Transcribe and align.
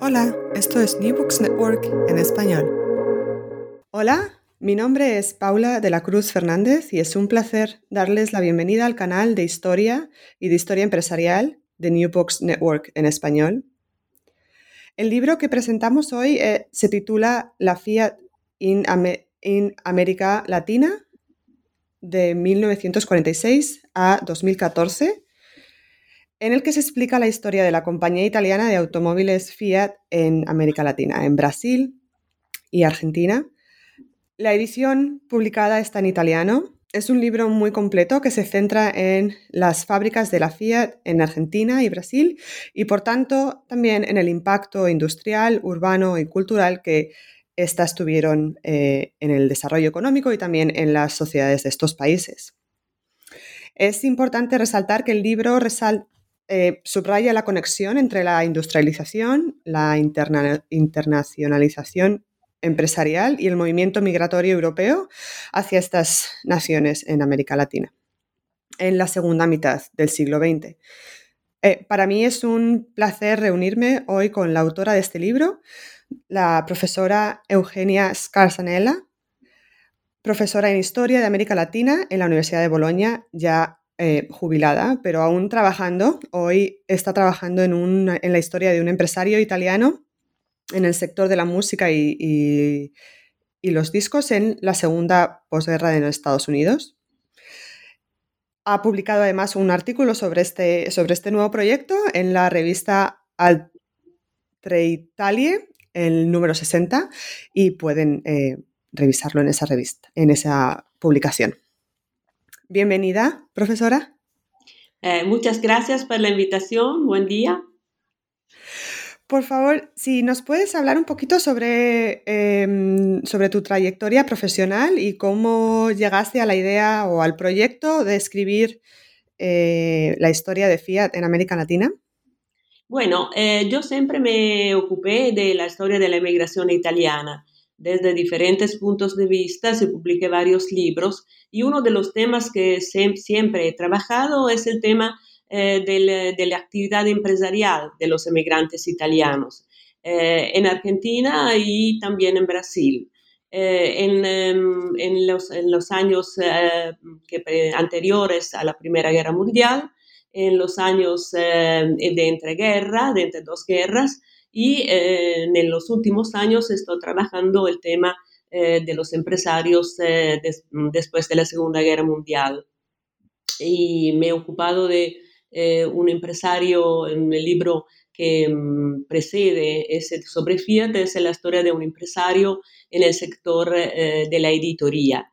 Hola, 0.00 0.36
esto 0.56 0.80
es 0.80 0.98
New 0.98 1.14
Books 1.16 1.40
Network 1.40 1.84
en 2.08 2.18
español. 2.18 2.68
Hola, 3.92 4.40
mi 4.58 4.74
nombre 4.74 5.16
es 5.16 5.32
Paula 5.32 5.78
de 5.78 5.90
la 5.90 6.02
Cruz 6.02 6.32
Fernández 6.32 6.92
y 6.92 6.98
es 6.98 7.14
un 7.14 7.28
placer 7.28 7.80
darles 7.88 8.32
la 8.32 8.40
bienvenida 8.40 8.84
al 8.84 8.96
canal 8.96 9.36
de 9.36 9.44
historia 9.44 10.10
y 10.40 10.48
de 10.48 10.56
historia 10.56 10.82
empresarial 10.82 11.60
de 11.78 11.92
New 11.92 12.10
Books 12.10 12.42
Network 12.42 12.90
en 12.96 13.06
español. 13.06 13.64
El 14.96 15.08
libro 15.08 15.38
que 15.38 15.48
presentamos 15.48 16.12
hoy 16.12 16.38
eh, 16.38 16.66
se 16.72 16.88
titula 16.88 17.54
La 17.58 17.76
Fiat 17.76 18.18
in, 18.58 18.84
in 19.40 19.76
América 19.84 20.42
Latina 20.48 21.06
de 22.00 22.34
1946 22.34 23.88
a 23.94 24.20
2014 24.26 25.22
en 26.40 26.54
el 26.54 26.62
que 26.62 26.72
se 26.72 26.80
explica 26.80 27.18
la 27.18 27.28
historia 27.28 27.62
de 27.62 27.70
la 27.70 27.82
compañía 27.82 28.24
italiana 28.24 28.68
de 28.68 28.76
automóviles 28.76 29.54
Fiat 29.54 29.92
en 30.08 30.48
América 30.48 30.82
Latina, 30.82 31.26
en 31.26 31.36
Brasil 31.36 32.00
y 32.70 32.84
Argentina. 32.84 33.46
La 34.38 34.54
edición 34.54 35.22
publicada 35.28 35.80
está 35.80 35.98
en 35.98 36.06
italiano. 36.06 36.74
Es 36.92 37.10
un 37.10 37.20
libro 37.20 37.50
muy 37.50 37.72
completo 37.72 38.22
que 38.22 38.30
se 38.30 38.44
centra 38.44 38.90
en 38.90 39.36
las 39.50 39.84
fábricas 39.84 40.30
de 40.30 40.40
la 40.40 40.50
Fiat 40.50 40.94
en 41.04 41.20
Argentina 41.20 41.84
y 41.84 41.90
Brasil 41.90 42.40
y 42.72 42.86
por 42.86 43.02
tanto 43.02 43.64
también 43.68 44.02
en 44.02 44.16
el 44.16 44.28
impacto 44.28 44.88
industrial, 44.88 45.60
urbano 45.62 46.18
y 46.18 46.24
cultural 46.24 46.80
que 46.82 47.12
éstas 47.54 47.94
tuvieron 47.94 48.58
eh, 48.62 49.12
en 49.20 49.30
el 49.30 49.48
desarrollo 49.50 49.88
económico 49.88 50.32
y 50.32 50.38
también 50.38 50.72
en 50.74 50.94
las 50.94 51.12
sociedades 51.12 51.64
de 51.64 51.68
estos 51.68 51.94
países. 51.94 52.54
Es 53.74 54.04
importante 54.04 54.56
resaltar 54.56 55.04
que 55.04 55.12
el 55.12 55.22
libro 55.22 55.60
resalta 55.60 56.09
eh, 56.52 56.80
subraya 56.84 57.32
la 57.32 57.44
conexión 57.44 57.96
entre 57.96 58.24
la 58.24 58.44
industrialización, 58.44 59.60
la 59.64 59.98
internacionalización 59.98 62.24
empresarial 62.60 63.36
y 63.38 63.46
el 63.46 63.56
movimiento 63.56 64.02
migratorio 64.02 64.52
europeo 64.52 65.08
hacia 65.52 65.78
estas 65.78 66.28
naciones 66.44 67.06
en 67.06 67.22
América 67.22 67.54
Latina 67.54 67.94
en 68.78 68.98
la 68.98 69.06
segunda 69.06 69.46
mitad 69.46 69.82
del 69.92 70.08
siglo 70.08 70.38
XX. 70.38 70.76
Eh, 71.62 71.86
para 71.88 72.06
mí 72.06 72.24
es 72.24 72.42
un 72.42 72.90
placer 72.94 73.38
reunirme 73.38 74.04
hoy 74.08 74.30
con 74.30 74.52
la 74.52 74.60
autora 74.60 74.94
de 74.94 75.00
este 75.00 75.18
libro, 75.18 75.60
la 76.26 76.64
profesora 76.66 77.42
Eugenia 77.48 78.12
Scarzanella, 78.14 78.96
profesora 80.22 80.70
en 80.70 80.78
Historia 80.78 81.20
de 81.20 81.26
América 81.26 81.54
Latina 81.54 82.06
en 82.10 82.18
la 82.18 82.26
Universidad 82.26 82.60
de 82.60 82.68
Bolonia, 82.68 83.26
ya 83.32 83.79
eh, 84.02 84.28
jubilada, 84.30 84.98
pero 85.02 85.20
aún 85.20 85.50
trabajando. 85.50 86.20
Hoy 86.30 86.82
está 86.88 87.12
trabajando 87.12 87.62
en, 87.62 88.06
la 88.06 88.38
historia 88.38 88.72
de 88.72 88.80
un 88.80 88.88
empresario 88.88 89.38
italiano 89.38 90.06
en 90.72 90.86
el 90.86 90.94
sector 90.94 91.28
de 91.28 91.36
la 91.36 91.44
música 91.44 91.90
y, 91.90 92.94
los 93.62 93.92
discos 93.92 94.30
en 94.30 94.56
la 94.62 94.72
segunda 94.72 95.44
posguerra 95.50 95.92
los 96.00 96.16
Estados 96.16 96.48
Unidos. 96.48 96.96
Ha 98.64 98.80
publicado 98.80 99.22
además 99.22 99.54
un 99.54 99.70
artículo 99.70 100.14
sobre 100.14 100.40
este, 100.40 100.88
este 100.88 101.30
nuevo 101.30 101.50
proyecto 101.50 101.94
en 102.14 102.32
la 102.32 102.48
revista 102.48 103.26
Altre 103.36 104.84
Italie, 104.86 105.68
el 105.92 106.30
número 106.30 106.54
60, 106.54 107.10
y 107.52 107.72
pueden 107.72 108.22
eh, 108.24 108.56
revisarlo 108.92 109.42
en 109.42 109.48
esa 109.48 109.66
revista, 109.66 110.08
en 110.14 110.30
esa 110.30 110.86
publicación. 110.98 111.54
Bienvenida, 112.72 113.48
profesora. 113.52 114.14
Eh, 115.02 115.24
muchas 115.24 115.60
gracias 115.60 116.04
por 116.04 116.20
la 116.20 116.28
invitación. 116.28 117.04
Buen 117.04 117.26
día. 117.26 117.60
Por 119.26 119.42
favor, 119.42 119.90
si 119.96 120.22
nos 120.22 120.42
puedes 120.42 120.76
hablar 120.76 120.96
un 120.96 121.04
poquito 121.04 121.40
sobre, 121.40 122.22
em, 122.26 123.24
sobre 123.24 123.48
tu 123.48 123.64
trayectoria 123.64 124.24
profesional 124.24 125.00
y 125.00 125.16
cómo 125.16 125.90
llegaste 125.90 126.40
a 126.40 126.46
la 126.46 126.54
idea 126.54 127.08
o 127.08 127.22
al 127.22 127.34
proyecto 127.34 128.04
de 128.04 128.14
escribir 128.14 128.80
eh, 129.38 130.14
la 130.20 130.30
historia 130.30 130.68
de 130.68 130.78
Fiat 130.78 131.16
en 131.16 131.24
América 131.24 131.56
Latina. 131.56 131.90
Bueno, 132.86 133.30
eh, 133.34 133.68
yo 133.68 133.82
siempre 133.82 134.20
me 134.20 134.76
ocupé 134.76 135.32
de 135.32 135.54
la 135.54 135.66
historia 135.66 135.98
de 135.98 136.08
la 136.08 136.18
inmigración 136.18 136.70
italiana 136.70 137.44
desde 137.80 138.12
diferentes 138.12 138.76
puntos 138.76 139.16
de 139.16 139.26
vista, 139.26 139.74
se 139.74 139.88
publiqué 139.88 140.28
varios 140.28 140.70
libros 140.70 141.26
y 141.50 141.62
uno 141.62 141.80
de 141.80 141.90
los 141.90 142.12
temas 142.12 142.52
que 142.52 142.78
siempre 142.82 143.66
he 143.66 143.72
trabajado 143.72 144.50
es 144.50 144.66
el 144.66 144.82
tema 144.82 145.18
eh, 145.48 145.82
de 145.86 146.46
la 146.46 146.58
actividad 146.58 147.08
empresarial 147.08 147.90
de 147.98 148.06
los 148.06 148.26
emigrantes 148.26 148.86
italianos 148.86 149.64
eh, 150.02 150.50
en 150.54 150.66
Argentina 150.66 151.52
y 151.56 151.98
también 151.98 152.36
en 152.36 152.46
Brasil. 152.46 153.10
Eh, 153.50 154.04
em, 154.04 154.94
en, 154.98 155.26
los, 155.26 155.90
años 155.90 156.36
anteriores 157.74 158.54
a 158.54 158.62
la 158.62 158.76
Primera 158.76 159.10
Guerra 159.10 159.32
Mundial, 159.32 159.90
en 160.34 160.58
los 160.58 160.78
años 160.78 161.30
de 161.30 162.28
entreguerra, 162.28 163.12
de 163.14 163.22
entre 163.22 163.40
dos 163.40 163.64
guerras, 163.66 164.20
y 164.52 164.82
eh, 164.88 165.44
en 165.44 165.70
los 165.70 165.90
últimos 165.90 166.34
años 166.34 166.70
estoy 166.70 166.98
trabajando 166.98 167.68
el 167.68 167.80
tema 167.80 168.16
eh, 168.50 168.82
de 168.84 168.94
los 168.94 169.12
empresarios 169.12 169.96
eh, 170.00 170.40
después 170.70 171.28
de 171.28 171.36
la 171.36 171.44
Segunda 171.44 171.80
Guerra 171.80 172.02
Mundial. 172.02 172.66
Y 173.58 174.12
me 174.16 174.28
he 174.28 174.32
ocupado 174.32 174.88
de 174.88 175.16
un 175.92 176.08
empresario 176.08 177.08
en 177.08 177.32
el 177.32 177.44
libro 177.44 177.86
que 178.12 178.48
mm, 178.48 179.06
precede 179.08 179.96
ese 179.96 180.22
sobre 180.22 180.58
Fiat, 180.58 180.94
es 180.94 181.20
la 181.20 181.30
historia 181.30 181.64
de 181.64 181.72
un 181.72 181.82
empresario 181.82 182.60
en 182.90 183.02
el 183.02 183.14
sector 183.14 183.70
de 183.70 184.38
la 184.38 184.50
editoría. 184.50 185.28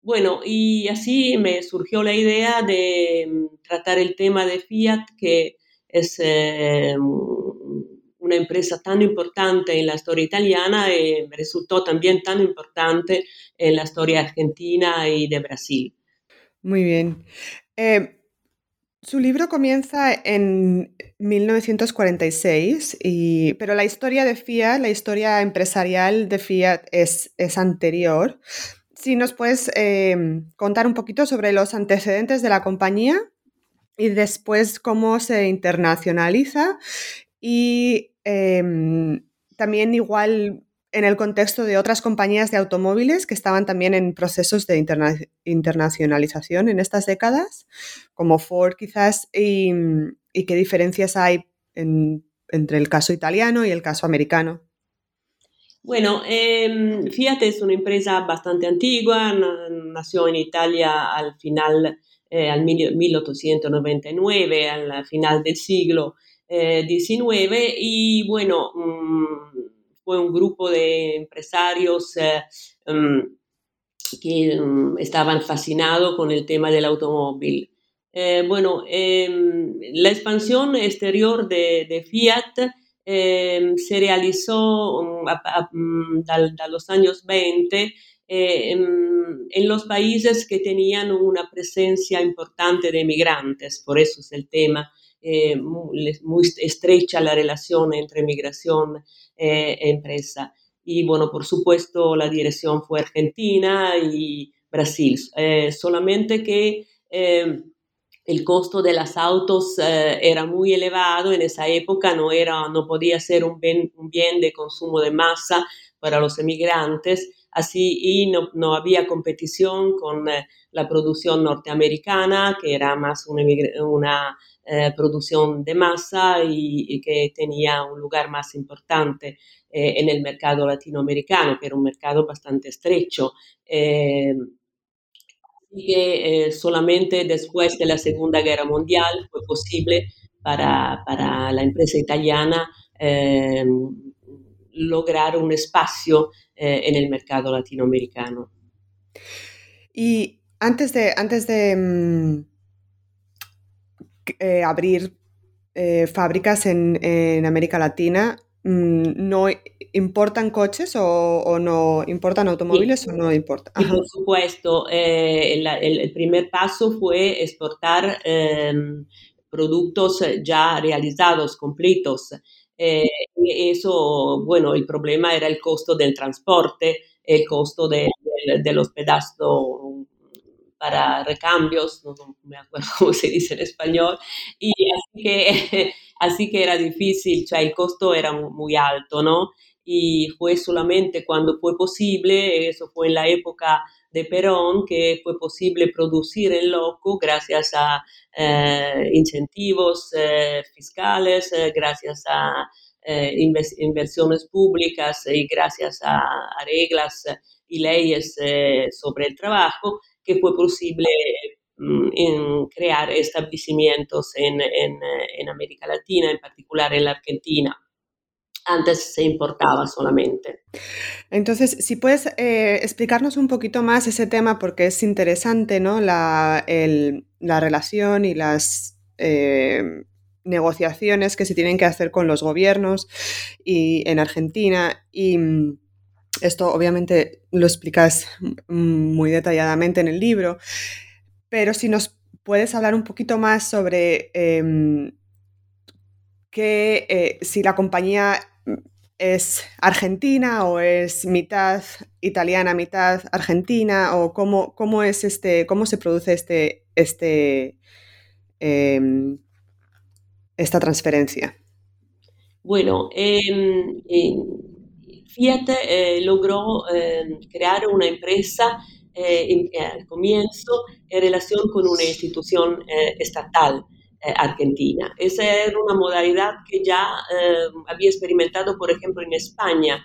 Bueno, 0.00 0.40
y 0.44 0.88
así 0.88 1.36
me 1.36 1.62
surgió 1.62 2.02
la 2.02 2.14
idea 2.14 2.62
de 2.62 3.28
mm, 3.30 3.62
tratar 3.62 3.98
el 3.98 4.16
tema 4.16 4.46
de 4.46 4.60
Fiat, 4.60 5.04
que 5.18 5.56
es 5.88 6.18
una 8.28 8.36
empresa 8.36 8.80
tan 8.82 9.00
importante 9.00 9.78
en 9.78 9.86
la 9.86 9.94
historia 9.94 10.24
italiana 10.24 10.90
eh, 10.90 11.26
resultó 11.30 11.82
también 11.82 12.22
tan 12.22 12.40
importante 12.40 13.24
en 13.56 13.74
la 13.74 13.84
historia 13.84 14.20
argentina 14.20 15.08
y 15.08 15.28
de 15.28 15.38
Brasil. 15.40 15.94
Muy 16.62 16.84
bien. 16.84 17.24
Eh, 17.76 18.20
su 19.00 19.18
libro 19.18 19.48
comienza 19.48 20.12
en 20.12 20.94
1946, 21.18 22.98
y, 23.02 23.54
pero 23.54 23.74
la 23.74 23.84
historia 23.84 24.26
de 24.26 24.36
Fiat, 24.36 24.80
la 24.80 24.90
historia 24.90 25.40
empresarial 25.40 26.28
de 26.28 26.38
Fiat 26.38 26.82
es, 26.92 27.32
es 27.38 27.56
anterior. 27.56 28.38
Si 28.94 29.16
nos 29.16 29.32
puedes 29.32 29.70
eh, 29.74 30.42
contar 30.56 30.86
un 30.86 30.92
poquito 30.92 31.24
sobre 31.24 31.52
los 31.52 31.72
antecedentes 31.72 32.42
de 32.42 32.50
la 32.50 32.62
compañía 32.62 33.18
y 33.96 34.10
después 34.10 34.78
cómo 34.78 35.20
se 35.20 35.48
internacionaliza 35.48 36.78
y 37.40 38.10
Em, 38.30 39.24
también 39.56 39.94
igual 39.94 40.62
en 40.92 41.04
el 41.04 41.16
contexto 41.16 41.64
de 41.64 41.78
otras 41.78 42.02
compañías 42.02 42.50
de 42.50 42.58
automóviles 42.58 43.26
que 43.26 43.32
estaban 43.32 43.64
también 43.64 43.94
en 43.94 44.12
procesos 44.12 44.66
de 44.66 44.76
internacionalización 45.44 46.68
en 46.68 46.78
estas 46.78 47.06
décadas, 47.06 47.66
como 48.12 48.38
Ford 48.38 48.74
quizás, 48.78 49.30
y, 49.32 49.72
qué 50.46 50.54
diferencias 50.54 51.16
hay 51.16 51.46
entre 51.74 52.76
el 52.76 52.90
caso 52.90 53.14
italiano 53.14 53.64
y 53.64 53.70
el 53.70 53.80
caso 53.80 54.04
americano. 54.04 54.60
Bueno, 55.82 56.20
eh, 56.28 57.00
Fiat 57.10 57.42
es 57.42 57.62
una 57.62 57.72
empresa 57.72 58.20
bastante 58.26 58.66
antigua, 58.66 59.32
nació 59.70 60.28
en 60.28 60.36
Italia 60.36 61.14
al 61.14 61.34
final, 61.38 61.98
eh, 62.28 62.50
al 62.50 62.66
1899, 62.66 64.68
al 64.68 65.06
final 65.06 65.42
del 65.42 65.56
siglo 65.56 66.14
19 66.48 67.66
eh, 67.66 67.74
y 67.78 68.26
bueno, 68.26 68.72
mm, 68.74 69.24
fue 70.02 70.18
un 70.18 70.32
grupo 70.32 70.70
de 70.70 71.16
empresarios 71.16 72.16
eh, 72.16 72.42
mm, 72.86 73.20
que 74.20 74.58
mm, 74.58 74.98
estaban 74.98 75.42
fascinados 75.42 76.16
con 76.16 76.30
el 76.30 76.46
tema 76.46 76.70
del 76.70 76.86
automóvil. 76.86 77.70
Eh, 78.12 78.44
bueno, 78.48 78.84
em, 78.88 79.78
la 79.92 80.08
expansión 80.08 80.74
exterior 80.76 81.46
de, 81.48 82.06
Fiat 82.10 82.72
em, 83.04 83.76
se 83.76 84.00
realizó 84.00 85.26
a, 85.28 86.68
los 86.70 86.90
años 86.90 87.24
20 87.26 87.94
em, 88.28 89.46
en 89.50 89.68
los 89.68 89.84
países 89.84 90.46
que 90.46 90.58
tenían 90.60 91.10
una 91.10 91.50
presencia 91.50 92.20
importante 92.20 92.92
de 92.92 93.04
migrantes, 93.04 93.82
por 93.84 93.98
eso 93.98 94.20
es 94.20 94.32
el 94.32 94.48
tema 94.48 94.92
eh, 95.20 95.56
muy, 95.56 96.42
estrecha 96.58 97.20
la 97.20 97.34
relación 97.34 97.92
entre 97.94 98.22
migración 98.22 99.02
eh, 99.36 99.78
e 99.80 99.90
empresa. 99.90 100.52
Y 100.84 101.04
bueno, 101.04 101.30
por 101.30 101.44
supuesto, 101.44 102.14
la 102.16 102.28
dirección 102.28 102.82
fue 102.82 103.00
Argentina 103.00 103.94
y 103.98 104.52
Brasil. 104.70 105.18
Eh, 105.36 105.72
solamente 105.72 106.42
que 106.42 106.86
el 108.28 108.44
costo 108.44 108.82
de 108.82 108.92
los 108.92 109.16
autos 109.16 109.78
eh, 109.78 110.18
era 110.20 110.44
muy 110.44 110.74
elevado, 110.74 111.32
en 111.32 111.40
esa 111.40 111.66
época 111.66 112.14
no, 112.14 112.30
era, 112.30 112.68
no 112.68 112.86
podía 112.86 113.18
ser 113.20 113.42
un 113.42 113.58
bien, 113.58 113.90
un 113.96 114.10
bien 114.10 114.38
de 114.42 114.52
consumo 114.52 115.00
de 115.00 115.10
masa 115.10 115.66
para 115.98 116.20
los 116.20 116.38
emigrantes, 116.38 117.37
así 117.50 117.98
y 118.00 118.30
no, 118.30 118.50
no 118.54 118.74
había 118.74 119.06
competición 119.06 119.96
con 119.96 120.28
eh, 120.28 120.46
la 120.72 120.88
producción 120.88 121.42
norteamericana, 121.44 122.56
que 122.60 122.74
era 122.74 122.94
más 122.96 123.26
una, 123.26 123.42
una 123.84 124.38
eh, 124.70 124.92
producción 124.94 125.64
de 125.64 125.74
masa 125.74 126.44
y, 126.44 126.84
y, 126.88 127.00
que 127.00 127.32
tenía 127.34 127.84
un 127.84 127.98
lugar 128.00 128.28
más 128.28 128.54
importante 128.54 129.38
eh, 129.70 129.94
en 129.96 130.10
el 130.10 130.20
mercado 130.20 130.66
latinoamericano, 130.66 131.56
que 131.58 131.66
era 131.66 131.74
un 131.76 131.84
mercado 131.84 132.26
bastante 132.26 132.68
estrecho. 132.68 133.32
Eh, 133.64 134.34
que 135.74 136.50
solamente 136.50 137.24
después 137.24 137.78
de 137.78 137.86
la 137.86 137.98
Segunda 137.98 138.40
Guerra 138.40 138.64
Mundial 138.64 139.28
fue 139.30 139.42
posible 139.46 140.08
para, 140.42 141.02
para 141.06 141.52
la 141.52 141.62
empresa 141.62 141.98
italiana 141.98 142.70
lograr 144.78 145.36
un 145.36 145.52
espacio 145.52 146.30
eh, 146.54 146.82
en 146.84 146.94
el 146.96 147.08
mercado 147.10 147.52
latinoamericano. 147.52 148.50
Y 149.92 150.40
antes 150.60 150.92
de, 150.92 151.12
antes 151.16 151.46
de 151.46 151.76
mm, 151.76 152.44
eh, 154.38 154.62
abrir 154.62 155.16
eh, 155.74 156.06
fábricas 156.06 156.66
en, 156.66 156.98
en, 157.02 157.46
América 157.46 157.78
Latina, 157.78 158.36
mm, 158.64 159.12
¿no 159.16 159.46
importan 159.92 160.50
coches 160.50 160.96
o, 160.96 161.42
o 161.44 161.58
no 161.58 162.04
importan 162.06 162.48
automóviles 162.48 163.00
sí. 163.00 163.10
o 163.10 163.12
no 163.12 163.32
importa? 163.32 163.72
Sí, 163.76 163.84
por 163.84 164.06
supuesto, 164.06 164.86
el, 164.88 165.66
el, 165.66 166.12
primer 166.12 166.50
paso 166.50 166.98
fue 166.98 167.42
exportar 167.42 168.18
em, 168.24 169.06
productos 169.50 170.22
ya 170.44 170.80
realizados, 170.80 171.56
completos. 171.56 172.30
Eh, 172.78 173.04
eso, 173.70 174.44
bueno, 174.44 174.74
el 174.74 174.86
problema 174.86 175.34
era 175.34 175.46
el 175.48 175.60
costo 175.60 175.96
del 175.96 176.14
transporte, 176.14 177.00
el 177.24 177.44
costo 177.46 177.88
de, 177.88 178.08
de, 178.46 178.62
de 178.62 178.72
los 178.72 178.90
pedazos 178.90 180.06
para 180.78 181.24
recambios, 181.24 182.04
no, 182.04 182.14
no, 182.16 182.36
me 182.44 182.56
acuerdo 182.56 182.86
cómo 182.98 183.12
se 183.12 183.28
dice 183.28 183.54
en 183.54 183.60
español, 183.60 184.18
y 184.58 184.72
así 184.92 185.22
que, 185.22 185.92
así 186.20 186.50
que 186.50 186.62
era 186.62 186.76
difícil, 186.76 187.46
cioè 187.46 187.60
el 187.60 187.74
costo 187.74 188.14
era 188.14 188.32
muy 188.32 188.76
alto, 188.76 189.22
¿no? 189.22 189.50
Y 189.84 190.28
fue 190.38 190.56
solamente 190.56 191.24
cuando 191.24 191.58
fue 191.60 191.76
posible, 191.76 192.68
eso 192.68 192.90
fue 192.94 193.08
en 193.08 193.14
la 193.14 193.26
época 193.28 193.82
de 194.10 194.24
Perón, 194.24 194.84
que 194.86 195.20
fue 195.22 195.38
posible 195.38 195.90
producir 195.94 196.52
en 196.52 196.70
loco 196.70 197.18
gracias 197.18 197.72
a 197.74 198.02
eh, 198.36 199.10
incentivos 199.12 200.10
eh, 200.16 200.62
fiscales, 200.74 201.52
eh, 201.52 201.72
gracias 201.74 202.24
a 202.28 202.68
inversiones 203.78 204.46
públicas 204.50 205.26
y 205.26 205.46
gracias 205.46 206.00
a, 206.02 206.20
reglas 206.66 207.24
y 207.66 207.78
leyes 207.78 208.36
sobre 208.90 209.28
el 209.28 209.34
trabajo, 209.34 210.00
que 210.22 210.38
fue 210.38 210.54
posible 210.54 211.08
mm, 211.78 212.10
en 212.14 212.66
crear 212.66 213.10
establecimientos 213.10 214.32
en, 214.36 214.60
en, 214.60 215.00
en, 215.38 215.48
América 215.48 215.86
Latina, 215.86 216.30
en 216.30 216.38
particular 216.38 216.92
en 216.92 217.04
la 217.04 217.12
Argentina. 217.12 217.74
Antes 218.68 219.14
se 219.14 219.22
importaba 219.22 219.86
solamente. 219.86 220.64
Entonces, 221.30 221.70
si 221.80 221.96
puedes 221.96 222.26
eh, 222.36 222.80
explicarnos 222.82 223.36
un 223.36 223.48
poquito 223.48 223.82
más 223.82 224.06
ese 224.06 224.26
tema, 224.26 224.58
porque 224.58 224.86
es 224.86 225.02
interesante, 225.02 225.80
¿no? 225.80 226.00
La, 226.00 226.64
el, 226.66 227.26
la 227.40 227.60
relación 227.60 228.24
y 228.24 228.34
las 228.34 228.98
eh, 229.16 230.04
negociaciones 230.44 231.36
que 231.36 231.44
se 231.44 231.54
tienen 231.54 231.78
que 231.78 231.84
hacer 231.84 232.10
con 232.10 232.26
los 232.26 232.42
gobiernos 232.42 233.08
y 233.64 234.02
en 234.06 234.18
Argentina. 234.18 235.06
Y 235.12 235.38
mm, 235.38 235.78
esto 236.40 236.72
obviamente 236.72 237.42
lo 237.50 237.66
explicas 237.66 238.26
muy 238.68 239.30
detalladamente 239.30 240.00
en 240.00 240.08
el 240.08 240.20
libro, 240.20 240.58
pero 241.48 241.74
si 241.74 241.88
nos 241.88 242.18
puedes 242.42 242.74
hablar 242.74 242.94
un 242.94 243.04
poquito 243.04 243.38
más 243.38 243.68
sobre 243.68 244.30
eh, 244.34 245.12
que 246.50 247.06
eh, 247.08 247.38
si 247.42 247.62
la 247.62 247.74
compañía 247.74 248.40
es 249.18 249.64
argentina 249.80 250.64
o 250.64 250.80
es 250.80 251.26
mitad 251.26 251.82
italiana, 252.20 252.74
mitad 252.74 253.22
argentina, 253.32 254.16
o 254.16 254.32
cómo, 254.32 254.74
cómo 254.74 255.02
es 255.02 255.24
este, 255.24 255.66
cómo 255.66 255.86
se 255.86 255.98
produce 255.98 256.32
este, 256.32 256.86
este 256.94 257.76
eh, 258.60 259.00
esta 260.56 260.80
transferencia. 260.80 261.56
Bueno, 262.62 263.08
eh, 263.14 263.38
Fiat 265.28 265.68
eh, 265.68 266.20
logró 266.22 266.84
eh, 266.92 267.38
crear 267.50 267.86
una 267.86 268.06
empresa 268.06 268.78
eh, 269.14 269.46
in, 269.48 269.70
al 269.80 270.04
comienzo 270.06 270.84
en 271.08 271.20
relación 271.22 271.70
con 271.72 271.86
una 271.86 272.02
institución 272.02 272.84
estatal 273.18 273.84
argentina. 274.36 275.14
Esa 275.16 275.44
era 275.44 275.78
una 275.78 275.94
modalidad 275.94 276.54
que 276.68 276.82
ya 276.84 277.06
había 277.86 278.10
experimentado, 278.10 278.76
por 278.76 278.90
ejemplo, 278.90 279.22
en 279.22 279.32
España, 279.32 280.04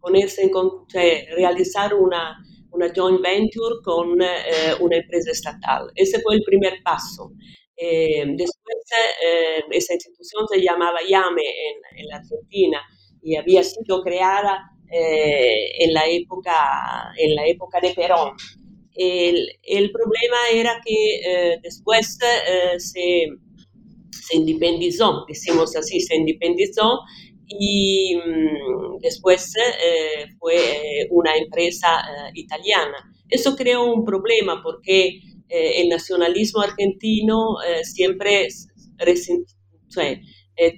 ponerse 0.00 0.42
en, 0.42 0.50
cioè, 0.88 1.26
realizar 1.36 1.94
una, 1.94 2.38
una 2.70 2.92
joint 2.94 3.20
venture 3.20 3.76
con 3.82 4.10
una 4.10 4.96
empresa 4.96 5.30
estatal. 5.30 5.90
Ese 5.94 6.20
fue 6.20 6.36
el 6.36 6.42
primer 6.44 6.82
paso. 6.82 7.32
Eh, 7.80 8.24
después, 8.36 8.76
eh, 9.24 9.62
esa 9.70 9.94
institución 9.94 10.46
se 10.48 10.60
llamaba 10.60 10.98
IAME 11.00 11.42
en, 11.42 12.00
en, 12.00 12.08
la 12.08 12.16
Argentina 12.16 12.82
y 13.22 13.36
había 13.36 13.62
sido 13.62 14.02
creada 14.02 14.58
eh, 14.90 15.84
en, 15.84 15.94
la 15.94 16.08
época, 16.08 17.12
en 17.16 17.36
la 17.36 17.46
época 17.46 17.80
de 17.80 17.94
Perón. 17.94 18.34
El, 18.98 19.92
problema 19.92 20.36
era 20.52 20.80
que 20.84 21.20
eh, 21.24 21.58
después 21.62 22.18
eh, 22.20 22.80
se, 22.80 23.28
se, 24.10 24.36
independizó, 24.36 25.24
decimos 25.28 25.76
así, 25.76 26.00
se 26.00 26.16
independizó 26.16 26.98
y 27.46 28.16
mmm, 28.16 28.98
después 29.00 29.54
eh, 29.56 30.26
fue 30.40 31.06
una 31.10 31.36
empresa 31.36 32.02
italiana. 32.34 32.96
Eso 33.30 33.54
creó 33.54 33.84
un 33.84 34.04
problema 34.04 34.60
porque 34.62 35.20
el 35.48 35.88
nacionalismo 35.88 36.60
argentino 36.60 37.56
siempre 37.82 38.48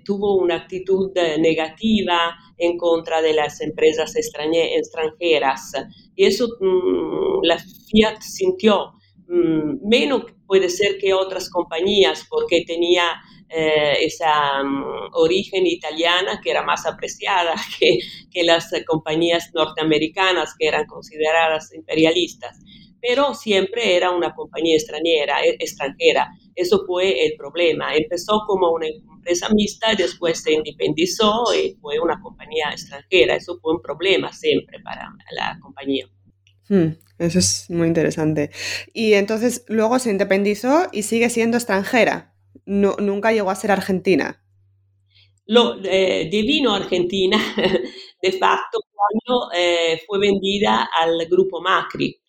tuvo 0.05 0.37
una 0.37 0.57
actitud 0.57 1.11
negativa 1.39 2.37
en 2.61 2.77
contra 2.77 3.21
de 3.23 3.33
las 3.33 3.61
empresas 3.61 4.15
extranjeras. 4.15 5.73
Y 6.15 6.27
eso 6.27 6.47
mmm, 6.61 7.41
la 7.43 7.59
Fiat 7.59 8.21
sintió, 8.21 8.93
mmm, 9.27 9.89
menos 9.89 10.25
puede 10.47 10.69
ser 10.69 10.99
que 10.99 11.15
otras 11.15 11.49
compañías, 11.49 12.27
porque 12.29 12.65
tenía 12.67 13.21
eh, 13.49 14.05
esa 14.05 14.63
um, 14.63 14.85
origen 15.15 15.67
italiana 15.67 16.41
que 16.43 16.51
era 16.51 16.63
más 16.63 16.87
apreciada 16.87 17.55
que, 17.79 17.99
que 18.31 18.45
las 18.45 18.71
compañías 18.87 19.51
norteamericanas 19.55 20.55
que 20.57 20.69
eran 20.69 20.87
consideradas 20.87 21.75
imperialistas 21.75 22.57
pero 23.01 23.35
siempre 23.35 23.97
era 23.97 24.11
una 24.11 24.35
compañía 24.35 24.77
extranjera, 24.77 25.43
e, 25.45 25.57
extranjera. 25.59 26.29
Eso 26.55 26.85
fue 26.87 27.27
el 27.27 27.35
problema. 27.37 27.95
Empezó 27.95 28.43
como 28.47 28.71
una 28.71 28.87
empresa 28.87 29.49
mixta, 29.55 29.95
después 29.95 30.43
se 30.43 30.53
independizó 30.53 31.45
y 31.55 31.77
fue 31.81 31.99
una 31.99 32.21
compañía 32.21 32.71
extranjera. 32.71 33.37
Eso 33.37 33.59
fue 33.61 33.75
un 33.75 33.83
problema 33.83 34.33
siempre 34.33 34.81
para 34.81 35.09
la 35.33 35.59
compañía. 35.61 36.09
Hmm, 36.69 36.95
eso 37.19 37.39
es 37.39 37.69
muy 37.69 37.89
interesante. 37.89 38.51
Y 38.93 39.15
entonces 39.15 39.65
luego 39.69 39.99
se 39.99 40.11
independizó 40.11 40.89
y 40.93 41.03
sigue 41.03 41.29
siendo 41.31 41.57
extranjera. 41.57 42.35
No, 42.65 42.97
nunca 42.99 43.33
llegó 43.33 43.51
a 43.51 43.57
ser 43.57 43.73
argentina. 43.73 44.43
Lo 45.47 45.83
eh, 45.83 46.29
divino 46.31 46.73
Argentina, 46.73 47.37
de 48.23 48.33
facto, 48.33 48.79
cuando 48.93 49.51
eh, 49.53 50.01
fue 50.07 50.21
vendida 50.21 50.89
al 50.97 51.27
grupo 51.29 51.61
Macri. 51.61 52.20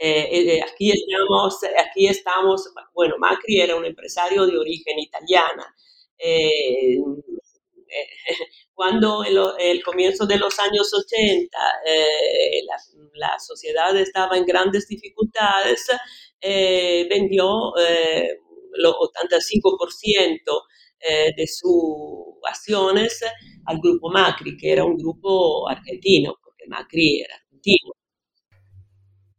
Eh, 0.00 0.56
eh, 0.56 0.62
aquí, 0.62 0.92
estamos, 0.92 1.58
aquí 1.78 2.06
estamos, 2.06 2.72
bueno, 2.94 3.16
Macri 3.18 3.60
era 3.60 3.74
un 3.76 3.84
empresario 3.84 4.46
de 4.46 4.56
origen 4.56 4.98
italiana. 4.98 5.74
Eh, 6.18 6.98
cuando 8.74 9.24
el, 9.24 9.38
el, 9.58 9.82
comienzo 9.82 10.26
de 10.26 10.38
los 10.38 10.58
años 10.58 10.92
80 10.92 11.58
eh, 11.86 12.62
la, 12.66 12.76
la, 13.14 13.38
sociedad 13.38 13.96
estaba 13.96 14.36
en 14.36 14.44
grandes 14.44 14.86
dificultades, 14.86 15.86
eh, 16.40 17.06
vendió 17.10 17.74
el 17.76 18.84
85% 18.84 20.62
de 21.36 21.46
sus 21.46 22.36
acciones 22.48 23.20
al 23.66 23.78
grupo 23.78 24.10
Macri, 24.10 24.56
que 24.56 24.72
era 24.72 24.84
un 24.84 24.96
grupo 24.96 25.68
argentino, 25.68 26.36
porque 26.42 26.64
Macri 26.68 27.20
era 27.20 27.34
argentino. 27.36 27.97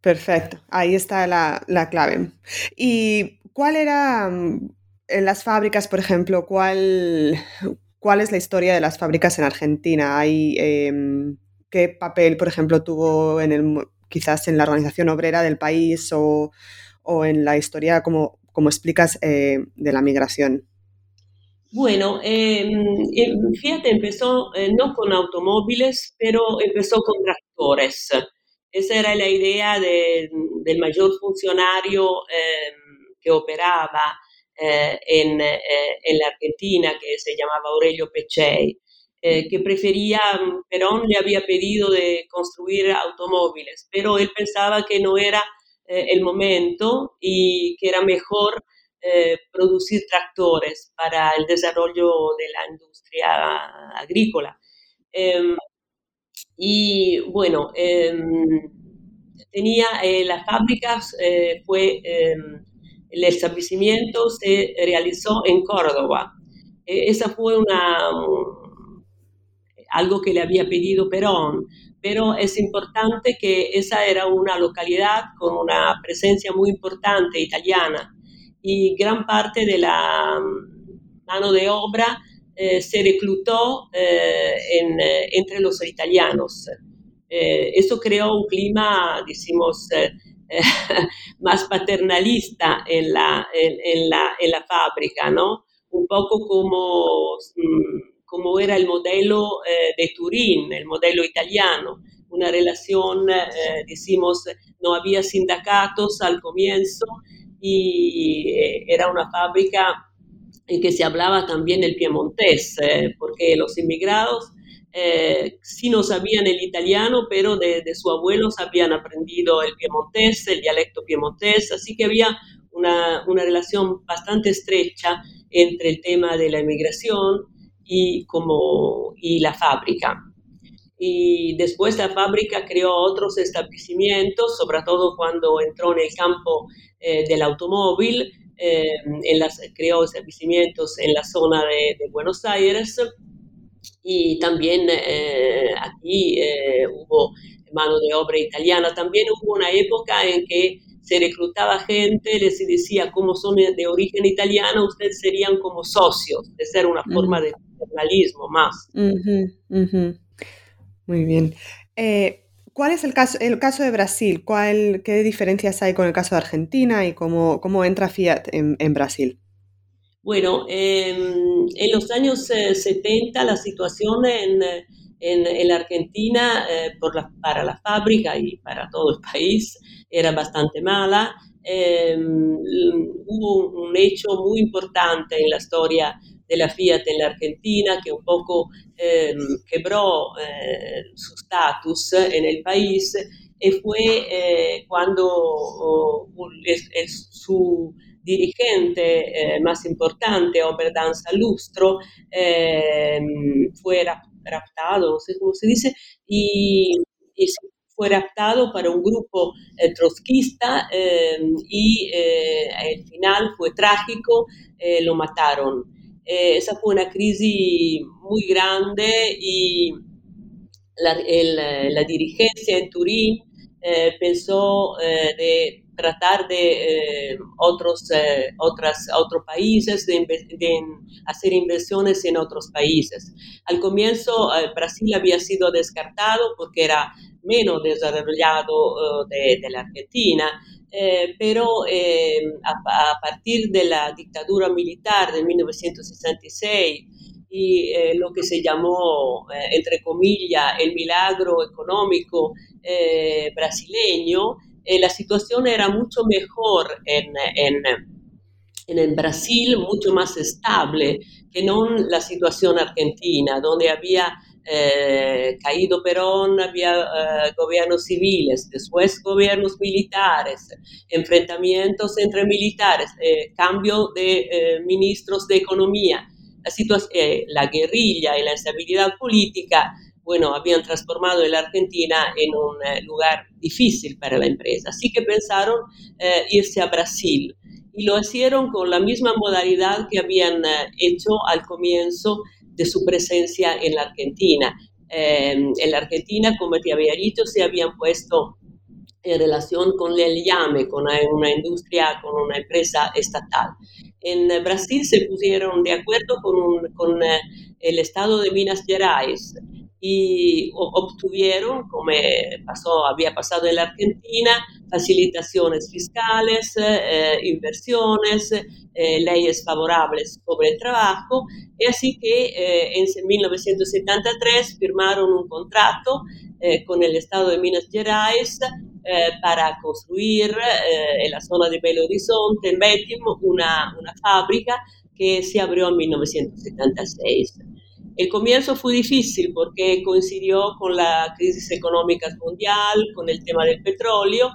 Perfecto, 0.01 0.59
ahí 0.69 0.95
está 0.95 1.27
la, 1.27 1.89
clave. 1.89 2.31
¿Y 2.77 3.39
cuál 3.51 3.75
era 3.75 4.29
mm, 4.29 4.69
en 5.09 5.25
las 5.25 5.43
fábricas, 5.43 5.87
por 5.87 5.99
ejemplo, 5.99 6.45
cuál, 6.45 7.35
cuál 7.99 8.21
es 8.21 8.31
la 8.31 8.37
historia 8.37 8.73
de 8.73 8.81
las 8.81 8.97
fábricas 8.97 9.37
en 9.39 9.45
Argentina? 9.45 10.17
¿Hay, 10.17 10.55
em, 10.57 11.37
¿Qué 11.69 11.89
papel, 11.89 12.37
por 12.37 12.47
ejemplo, 12.47 12.83
tuvo 12.83 13.41
en 13.41 13.51
el, 13.51 13.87
quizás 14.07 14.47
en 14.47 14.57
la 14.57 14.63
organización 14.63 15.09
obrera 15.09 15.43
del 15.43 15.57
país 15.57 16.11
o, 16.13 16.51
en 17.25 17.43
la 17.43 17.57
historia, 17.57 18.01
como, 18.01 18.39
como 18.53 18.69
explicas, 18.69 19.19
eh, 19.21 19.59
de 19.75 19.91
la 19.91 20.01
migración? 20.01 20.65
Bueno, 21.71 22.19
em, 22.23 23.05
fíjate, 23.61 23.91
empezó 23.91 24.53
eh, 24.55 24.73
no 24.73 24.93
con 24.95 25.11
automóviles, 25.11 26.15
pero 26.17 26.41
empezó 26.61 27.01
con 27.01 27.23
tractores. 27.23 28.09
Esa 28.71 28.95
era 28.99 29.15
la 29.15 29.27
idea 29.27 29.79
del 29.79 30.77
mayor 30.79 31.11
funcionario 31.19 32.23
em, 32.29 33.15
que 33.19 33.31
operaba 33.31 34.17
eh, 34.61 34.99
en, 35.07 35.39
eh, 35.39 35.61
en, 36.03 36.17
la 36.17 36.27
Argentina, 36.27 36.93
que 36.99 37.17
se 37.17 37.35
llamaba 37.37 37.69
Aurelio 37.69 38.11
Pechei, 38.11 38.77
eh, 39.21 39.47
que 39.49 39.59
prefería, 39.59 40.19
Perón 40.69 41.07
le 41.07 41.17
había 41.17 41.45
pedido 41.45 41.89
de 41.89 42.25
construir 42.29 42.91
automóviles, 42.91 43.87
pero 43.91 44.17
él 44.17 44.31
pensaba 44.35 44.85
que 44.85 44.99
no 44.99 45.17
era 45.17 45.41
el 45.85 46.21
momento 46.21 47.15
y 47.19 47.75
que 47.79 47.89
era 47.89 48.01
mejor 48.03 48.63
producir 49.51 50.03
tractores 50.07 50.93
para 50.95 51.31
el 51.31 51.47
desarrollo 51.47 52.11
de 52.37 52.49
la 52.49 52.67
industria 52.69 53.89
agrícola. 53.95 54.59
Y 56.61 57.21
bueno, 57.31 57.71
em, 57.73 58.69
tenía 59.49 59.85
eh, 60.03 60.25
las 60.25 60.45
fábricas, 60.45 61.15
eh, 61.21 61.63
fue, 61.65 62.01
em, 62.03 62.65
el 63.09 63.23
establecimiento 63.23 64.29
se 64.29 64.73
realizó 64.85 65.41
en 65.45 65.63
Córdoba. 65.63 66.33
E, 66.85 67.09
esa 67.09 67.29
fue 67.29 67.57
una, 67.57 67.97
algo 69.91 70.21
que 70.21 70.33
le 70.33 70.41
había 70.41 70.67
pedido 70.67 71.09
Perón, 71.09 71.67
pero 72.01 72.35
es 72.35 72.57
importante 72.59 73.37
que 73.39 73.69
esa 73.73 74.05
era 74.05 74.27
una 74.27 74.59
localidad 74.59 75.23
con 75.37 75.55
una 75.57 75.99
presencia 76.03 76.51
muy 76.53 76.69
importante 76.71 77.39
italiana 77.39 78.13
y 78.61 78.95
gran 78.97 79.25
parte 79.25 79.65
de 79.65 79.77
la 79.77 80.39
mm, 80.41 81.25
mano 81.25 81.53
de 81.53 81.69
obra 81.69 82.19
eh, 82.61 82.81
se 82.81 83.01
reclutó 83.01 83.87
eh, 83.93 84.53
eh, 84.81 85.29
entre 85.31 85.61
los 85.61 85.81
italianos. 85.81 86.67
eso 87.29 87.97
creó 88.01 88.35
un 88.35 88.47
clima, 88.47 89.23
decimos, 89.25 89.87
más 91.39 91.63
paternalista 91.69 92.83
en 92.85 93.13
la, 93.13 93.47
en, 93.53 94.09
la, 94.09 94.31
en 94.37 94.51
la 94.51 94.65
fábrica, 94.65 95.31
¿no? 95.31 95.63
Un 95.91 96.05
poco 96.05 96.45
como, 96.45 97.37
mm, 97.55 98.25
como 98.25 98.59
era 98.59 98.75
el 98.75 98.87
modelo 98.87 99.61
de 99.97 100.11
Turín, 100.13 100.73
el 100.73 100.85
modelo 100.85 101.23
italiano, 101.23 102.03
una 102.29 102.51
relación, 102.51 103.25
decimos, 103.87 104.43
no 104.81 104.95
había 104.95 105.23
sindicatos 105.23 106.19
al 106.21 106.41
comienzo 106.41 107.05
y 107.61 108.53
era 108.85 109.09
una 109.09 109.31
fábrica 109.31 110.08
en 110.69 110.81
que 110.81 110.91
se 110.91 111.03
hablaba 111.03 111.45
también 111.45 111.83
el 111.83 111.95
piemontés, 111.95 112.77
eh, 112.81 113.15
porque 113.17 113.55
los 113.55 113.77
inmigrados 113.77 114.51
eh, 114.93 115.57
sí 115.61 115.89
no 115.89 116.03
sabían 116.03 116.47
el 116.47 116.61
italiano, 116.61 117.27
pero 117.29 117.57
de, 117.57 117.81
de 117.81 117.95
sus 117.95 118.11
abuelos 118.11 118.55
habían 118.59 118.93
aprendido 118.93 119.61
el 119.61 119.75
piemontés, 119.75 120.47
el 120.47 120.61
dialecto 120.61 121.03
piemontés, 121.05 121.71
así 121.71 121.95
que 121.95 122.05
había 122.05 122.37
una, 122.71 123.23
una, 123.27 123.43
relación 123.43 124.05
bastante 124.05 124.51
estrecha 124.51 125.21
entre 125.49 125.89
el 125.89 126.01
tema 126.01 126.37
de 126.37 126.49
la 126.49 126.59
inmigración 126.59 127.45
y, 127.83 128.25
como, 128.25 129.13
y 129.17 129.39
la 129.39 129.53
fábrica. 129.53 130.23
Y 130.97 131.55
después 131.57 131.97
la 131.97 132.09
fábrica 132.09 132.65
creó 132.65 132.93
otros 132.93 133.37
establecimientos, 133.37 134.57
sobre 134.57 134.83
todo 134.83 135.15
cuando 135.15 135.61
entró 135.61 135.93
en 135.93 135.99
el 135.99 136.13
campo 136.15 136.67
eh, 136.99 137.25
del 137.27 137.41
automóvil, 137.41 138.31
eh, 138.59 138.91
en 139.23 139.39
las, 139.39 139.59
creó 139.73 140.03
establecimientos 140.03 140.99
en 140.99 141.13
la 141.13 141.23
zona 141.23 141.63
de, 141.65 142.09
Buenos 142.11 142.43
Aires 142.43 142.99
y 144.03 144.37
también 144.39 144.89
eh, 144.89 145.69
aquí 145.81 146.41
eh, 146.41 146.85
hubo 146.87 147.31
mano 147.71 147.99
de 147.99 148.13
obra 148.13 148.37
italiana. 148.37 148.93
También 148.93 149.27
hubo 149.29 149.53
una 149.53 149.71
época 149.71 150.27
en 150.27 150.45
que 150.45 150.81
se 151.01 151.19
reclutaba 151.19 151.79
gente, 151.79 152.37
les 152.37 152.59
decía, 152.59 153.11
como 153.11 153.33
son 153.33 153.55
de 153.55 153.87
origen 153.87 154.25
italiano, 154.25 154.85
ustedes 154.85 155.19
serían 155.21 155.57
como 155.59 155.83
socios, 155.83 156.53
de 156.55 156.65
ser 156.65 156.85
una 156.85 157.03
forma 157.03 157.39
de 157.39 157.53
paternalismo 157.79 158.49
más. 158.49 158.89
Muy 161.05 161.25
bien. 161.25 161.55
¿Cuál 162.73 162.91
es 162.91 163.03
el 163.03 163.13
caso, 163.13 163.37
el 163.39 163.59
caso 163.59 163.83
de 163.83 163.91
Brasil? 163.91 164.43
¿Cuál, 164.43 165.01
¿Qué 165.03 165.23
diferencias 165.23 165.81
hay 165.81 165.93
con 165.93 166.07
el 166.07 166.13
caso 166.13 166.35
de 166.35 166.41
Argentina 166.41 167.05
y 167.05 167.13
cómo, 167.13 167.61
cómo 167.61 167.85
entra 167.85 168.09
Fiat 168.09 168.47
en, 168.51 168.93
Brasil? 168.93 169.39
Bueno, 170.21 170.65
em, 170.67 171.67
en 171.75 171.91
los 171.93 172.11
años 172.11 172.45
70 172.45 173.41
eh, 173.41 173.45
la 173.45 173.57
situación 173.57 174.25
en, 174.25 174.61
en, 175.19 175.67
la 175.67 175.75
Argentina 175.77 176.65
eh, 176.69 176.91
por 176.99 177.15
la, 177.15 177.31
para 177.41 177.63
la 177.63 177.77
fábrica 177.77 178.37
y 178.37 178.57
para 178.57 178.89
todo 178.91 179.15
el 179.15 179.21
país 179.21 179.77
era 180.09 180.31
bastante 180.31 180.81
mala. 180.81 181.33
Em, 181.63 182.57
hubo 183.25 183.83
un 183.83 183.95
hecho 183.95 184.29
muy 184.43 184.59
importante 184.59 185.41
en 185.41 185.49
la 185.49 185.57
historia 185.57 186.19
de 186.49 186.57
la 186.57 186.67
Fiat 186.67 187.03
en 187.05 187.19
la 187.19 187.27
Argentina, 187.27 188.01
que 188.03 188.11
un 188.11 188.23
poco 188.23 188.69
eh, 188.97 189.35
quebró 189.69 190.37
eh, 190.37 191.03
su 191.15 191.35
status 191.35 192.13
en 192.13 192.43
el 192.43 192.63
país, 192.63 193.15
y 193.59 193.71
fue 193.71 193.99
eh, 193.99 194.85
cuando 194.87 195.27
oh, 195.27 196.27
su 197.07 197.93
dirigente 198.23 199.59
más 199.61 199.85
importante, 199.85 200.63
Oberdanza 200.63 201.31
Lustro, 201.33 201.99
fue 203.81 204.03
raptado, 204.43 205.11
no 205.13 205.19
sé 205.19 205.33
cómo 205.39 205.53
se 205.53 205.67
dice, 205.67 205.93
y, 206.27 206.95
fue 207.95 208.07
raptado 208.09 208.71
para 208.71 208.89
un 208.89 209.03
grupo 209.03 209.53
trotskista 209.93 210.87
y 211.69 212.09
al 212.73 213.03
final 213.09 213.51
fue 213.57 213.71
trágico, 213.71 214.45
lo 215.01 215.15
mataron. 215.15 215.98
Eh, 216.31 216.57
esa 216.57 216.75
fue 216.75 216.93
una 216.93 217.09
crisis 217.09 218.01
muy 218.21 218.45
grande 218.45 219.35
y 219.39 219.91
la, 220.97 221.15
la 221.89 222.03
dirigencia 222.03 222.77
en 222.77 222.91
Turín 222.91 223.39
eh, 223.81 224.11
pensó 224.19 224.99
eh, 225.01 225.33
de 225.35 225.85
tratar 225.97 226.47
de 226.47 227.35
otros, 227.57 228.07
otras, 228.59 229.07
otros 229.17 229.43
países, 229.43 230.05
de, 230.05 230.19
de, 230.19 230.79
hacer 231.25 231.51
inversiones 231.51 232.23
en 232.23 232.37
otros 232.37 232.69
países. 232.71 233.33
Al 233.65 233.79
comienzo 233.79 234.49
Brasil 234.75 235.13
había 235.15 235.39
sido 235.39 235.71
descartado 235.71 236.53
porque 236.57 236.85
era 236.85 237.11
menos 237.43 237.81
desarrollado 237.83 239.25
de, 239.29 239.59
de 239.61 239.69
la 239.71 239.81
Argentina, 239.81 240.45
eh, 240.91 241.35
pero 241.37 241.85
eh, 241.87 242.41
a, 242.63 243.19
partir 243.21 243.69
de 243.69 243.85
la 243.85 244.11
dictadura 244.11 244.69
militar 244.69 245.31
de 245.31 245.43
1966 245.43 247.01
y 247.51 247.91
eh, 247.91 248.15
lo 248.15 248.31
que 248.31 248.43
se 248.43 248.61
llamó, 248.61 249.47
entre 249.71 250.01
comillas, 250.01 250.73
el 250.79 250.93
milagro 250.93 251.63
económico 251.63 252.53
brasileño, 253.55 254.55
la 254.99 255.09
situación 255.09 255.67
era 255.67 255.89
mucho 255.89 256.21
mejor 256.25 256.87
en, 257.05 257.33
en, 257.55 257.83
en 258.87 259.15
Brasil, 259.15 259.77
mucho 259.77 260.13
más 260.13 260.37
estable 260.37 261.19
que 261.51 261.63
no 261.63 261.89
la 261.89 262.21
situación 262.21 262.79
argentina, 262.79 263.59
donde 263.59 263.89
había 263.89 264.33
eh, 264.65 265.57
caído 265.63 266.03
Perón 266.03 266.59
había 266.59 266.93
eh, 266.93 267.53
gobiernos 267.57 268.03
civiles, 268.03 268.69
después 268.69 269.21
gobiernos 269.23 269.79
militares, 269.79 270.69
enfrentamientos 271.09 272.17
entre 272.17 272.45
militares, 272.45 273.09
eh, 273.21 273.53
cambio 273.55 274.09
de 274.13 274.81
ministros 274.85 275.47
de 275.47 275.57
economía, 275.57 276.27
la, 276.63 276.99
la 277.47 277.67
guerrilla 277.67 278.37
y 278.37 278.43
la 278.43 278.51
instabilidad 278.51 279.13
política, 279.17 279.93
bueno, 280.23 280.53
habían 280.53 280.83
transformado 280.83 281.47
la 281.47 281.59
Argentina 281.59 282.33
en 282.37 282.49
un 282.53 283.05
lugar 283.07 283.47
difícil 283.59 284.19
para 284.19 284.37
la 284.37 284.45
empresa. 284.45 284.89
Así 284.89 285.11
que 285.11 285.23
pensaron 285.23 285.79
irse 286.51 286.81
a 286.81 286.85
Brasil 286.85 287.55
y 287.93 288.05
lo 288.05 288.19
hicieron 288.19 288.69
con 288.69 288.91
la 288.91 288.99
misma 288.99 289.33
modalidad 289.35 290.07
que 290.11 290.19
habían 290.19 290.61
hecho 290.99 291.29
al 291.47 291.65
comienzo 291.65 292.43
de 292.79 292.85
su 292.85 293.03
presencia 293.03 293.75
en 293.81 293.93
la 293.93 294.03
Argentina. 294.03 294.73
Em, 295.09 295.73
en 295.77 295.91
la 295.91 295.97
Argentina, 295.97 296.55
como 296.57 296.79
te 296.79 296.93
había 296.93 297.13
dicho, 297.13 297.45
se 297.45 297.61
habían 297.61 297.97
puesto 297.97 298.55
en 299.21 299.37
relación 299.37 299.97
con 299.97 300.17
el 300.17 300.43
llame, 300.45 300.87
con 300.87 301.03
una 301.03 301.51
industria, 301.51 302.21
con 302.23 302.41
una 302.41 302.57
empresa 302.57 303.11
estatal. 303.15 303.71
En 304.21 304.47
Brasil 304.63 305.05
se 305.05 305.25
pusieron 305.25 305.83
de 305.83 305.91
acuerdo 305.91 306.37
con, 306.41 306.93
con 306.93 307.19
el 307.79 307.99
estado 307.99 308.39
de 308.39 308.51
Minas 308.51 308.81
Gerais 308.87 309.55
y 310.01 310.71
obtuvieron, 310.73 311.87
como 311.89 312.11
pasó, 312.65 313.05
había 313.05 313.33
pasado 313.33 313.67
en 313.67 313.75
la 313.75 313.83
Argentina, 313.83 314.65
facilitaciones 314.89 315.89
fiscales, 315.91 316.73
eh, 316.77 317.39
inversiones, 317.43 318.51
eh, 318.51 319.19
leyes 319.19 319.63
favorables 319.65 320.39
sobre 320.45 320.69
el 320.69 320.79
trabajo, 320.79 321.45
y 321.77 321.85
así 321.85 322.17
que 322.17 322.45
eh, 322.45 322.99
en 322.99 323.27
1973 323.27 324.77
firmaron 324.79 325.31
un 325.31 325.47
contrato 325.47 326.21
con 326.85 327.01
el 327.03 327.15
Estado 327.15 327.51
de 327.51 327.57
Minas 327.57 327.87
Gerais 327.89 328.59
para 329.41 329.77
construir 329.81 330.53
en 331.23 331.31
la 331.31 331.39
zona 331.39 331.69
de 331.69 331.79
Belo 331.79 332.03
Horizonte, 332.03 332.71
en 332.71 332.79
Betim, 332.79 333.21
una, 333.41 333.95
una 333.97 334.13
fábrica 334.21 334.75
que 335.15 335.41
se 335.41 335.61
abrió 335.61 335.87
en 335.87 335.95
1976. 335.95 337.59
El 338.19 338.27
comienzo 338.27 338.75
fue 338.75 338.95
difícil 338.95 339.53
porque 339.53 340.03
coincidió 340.03 340.75
con 340.77 340.93
la 340.93 341.33
crisis 341.37 341.71
económica 341.71 342.27
mundial, 342.43 343.05
con 343.15 343.29
el 343.29 343.41
tema 343.45 343.63
del 343.63 343.81
petróleo 343.81 344.49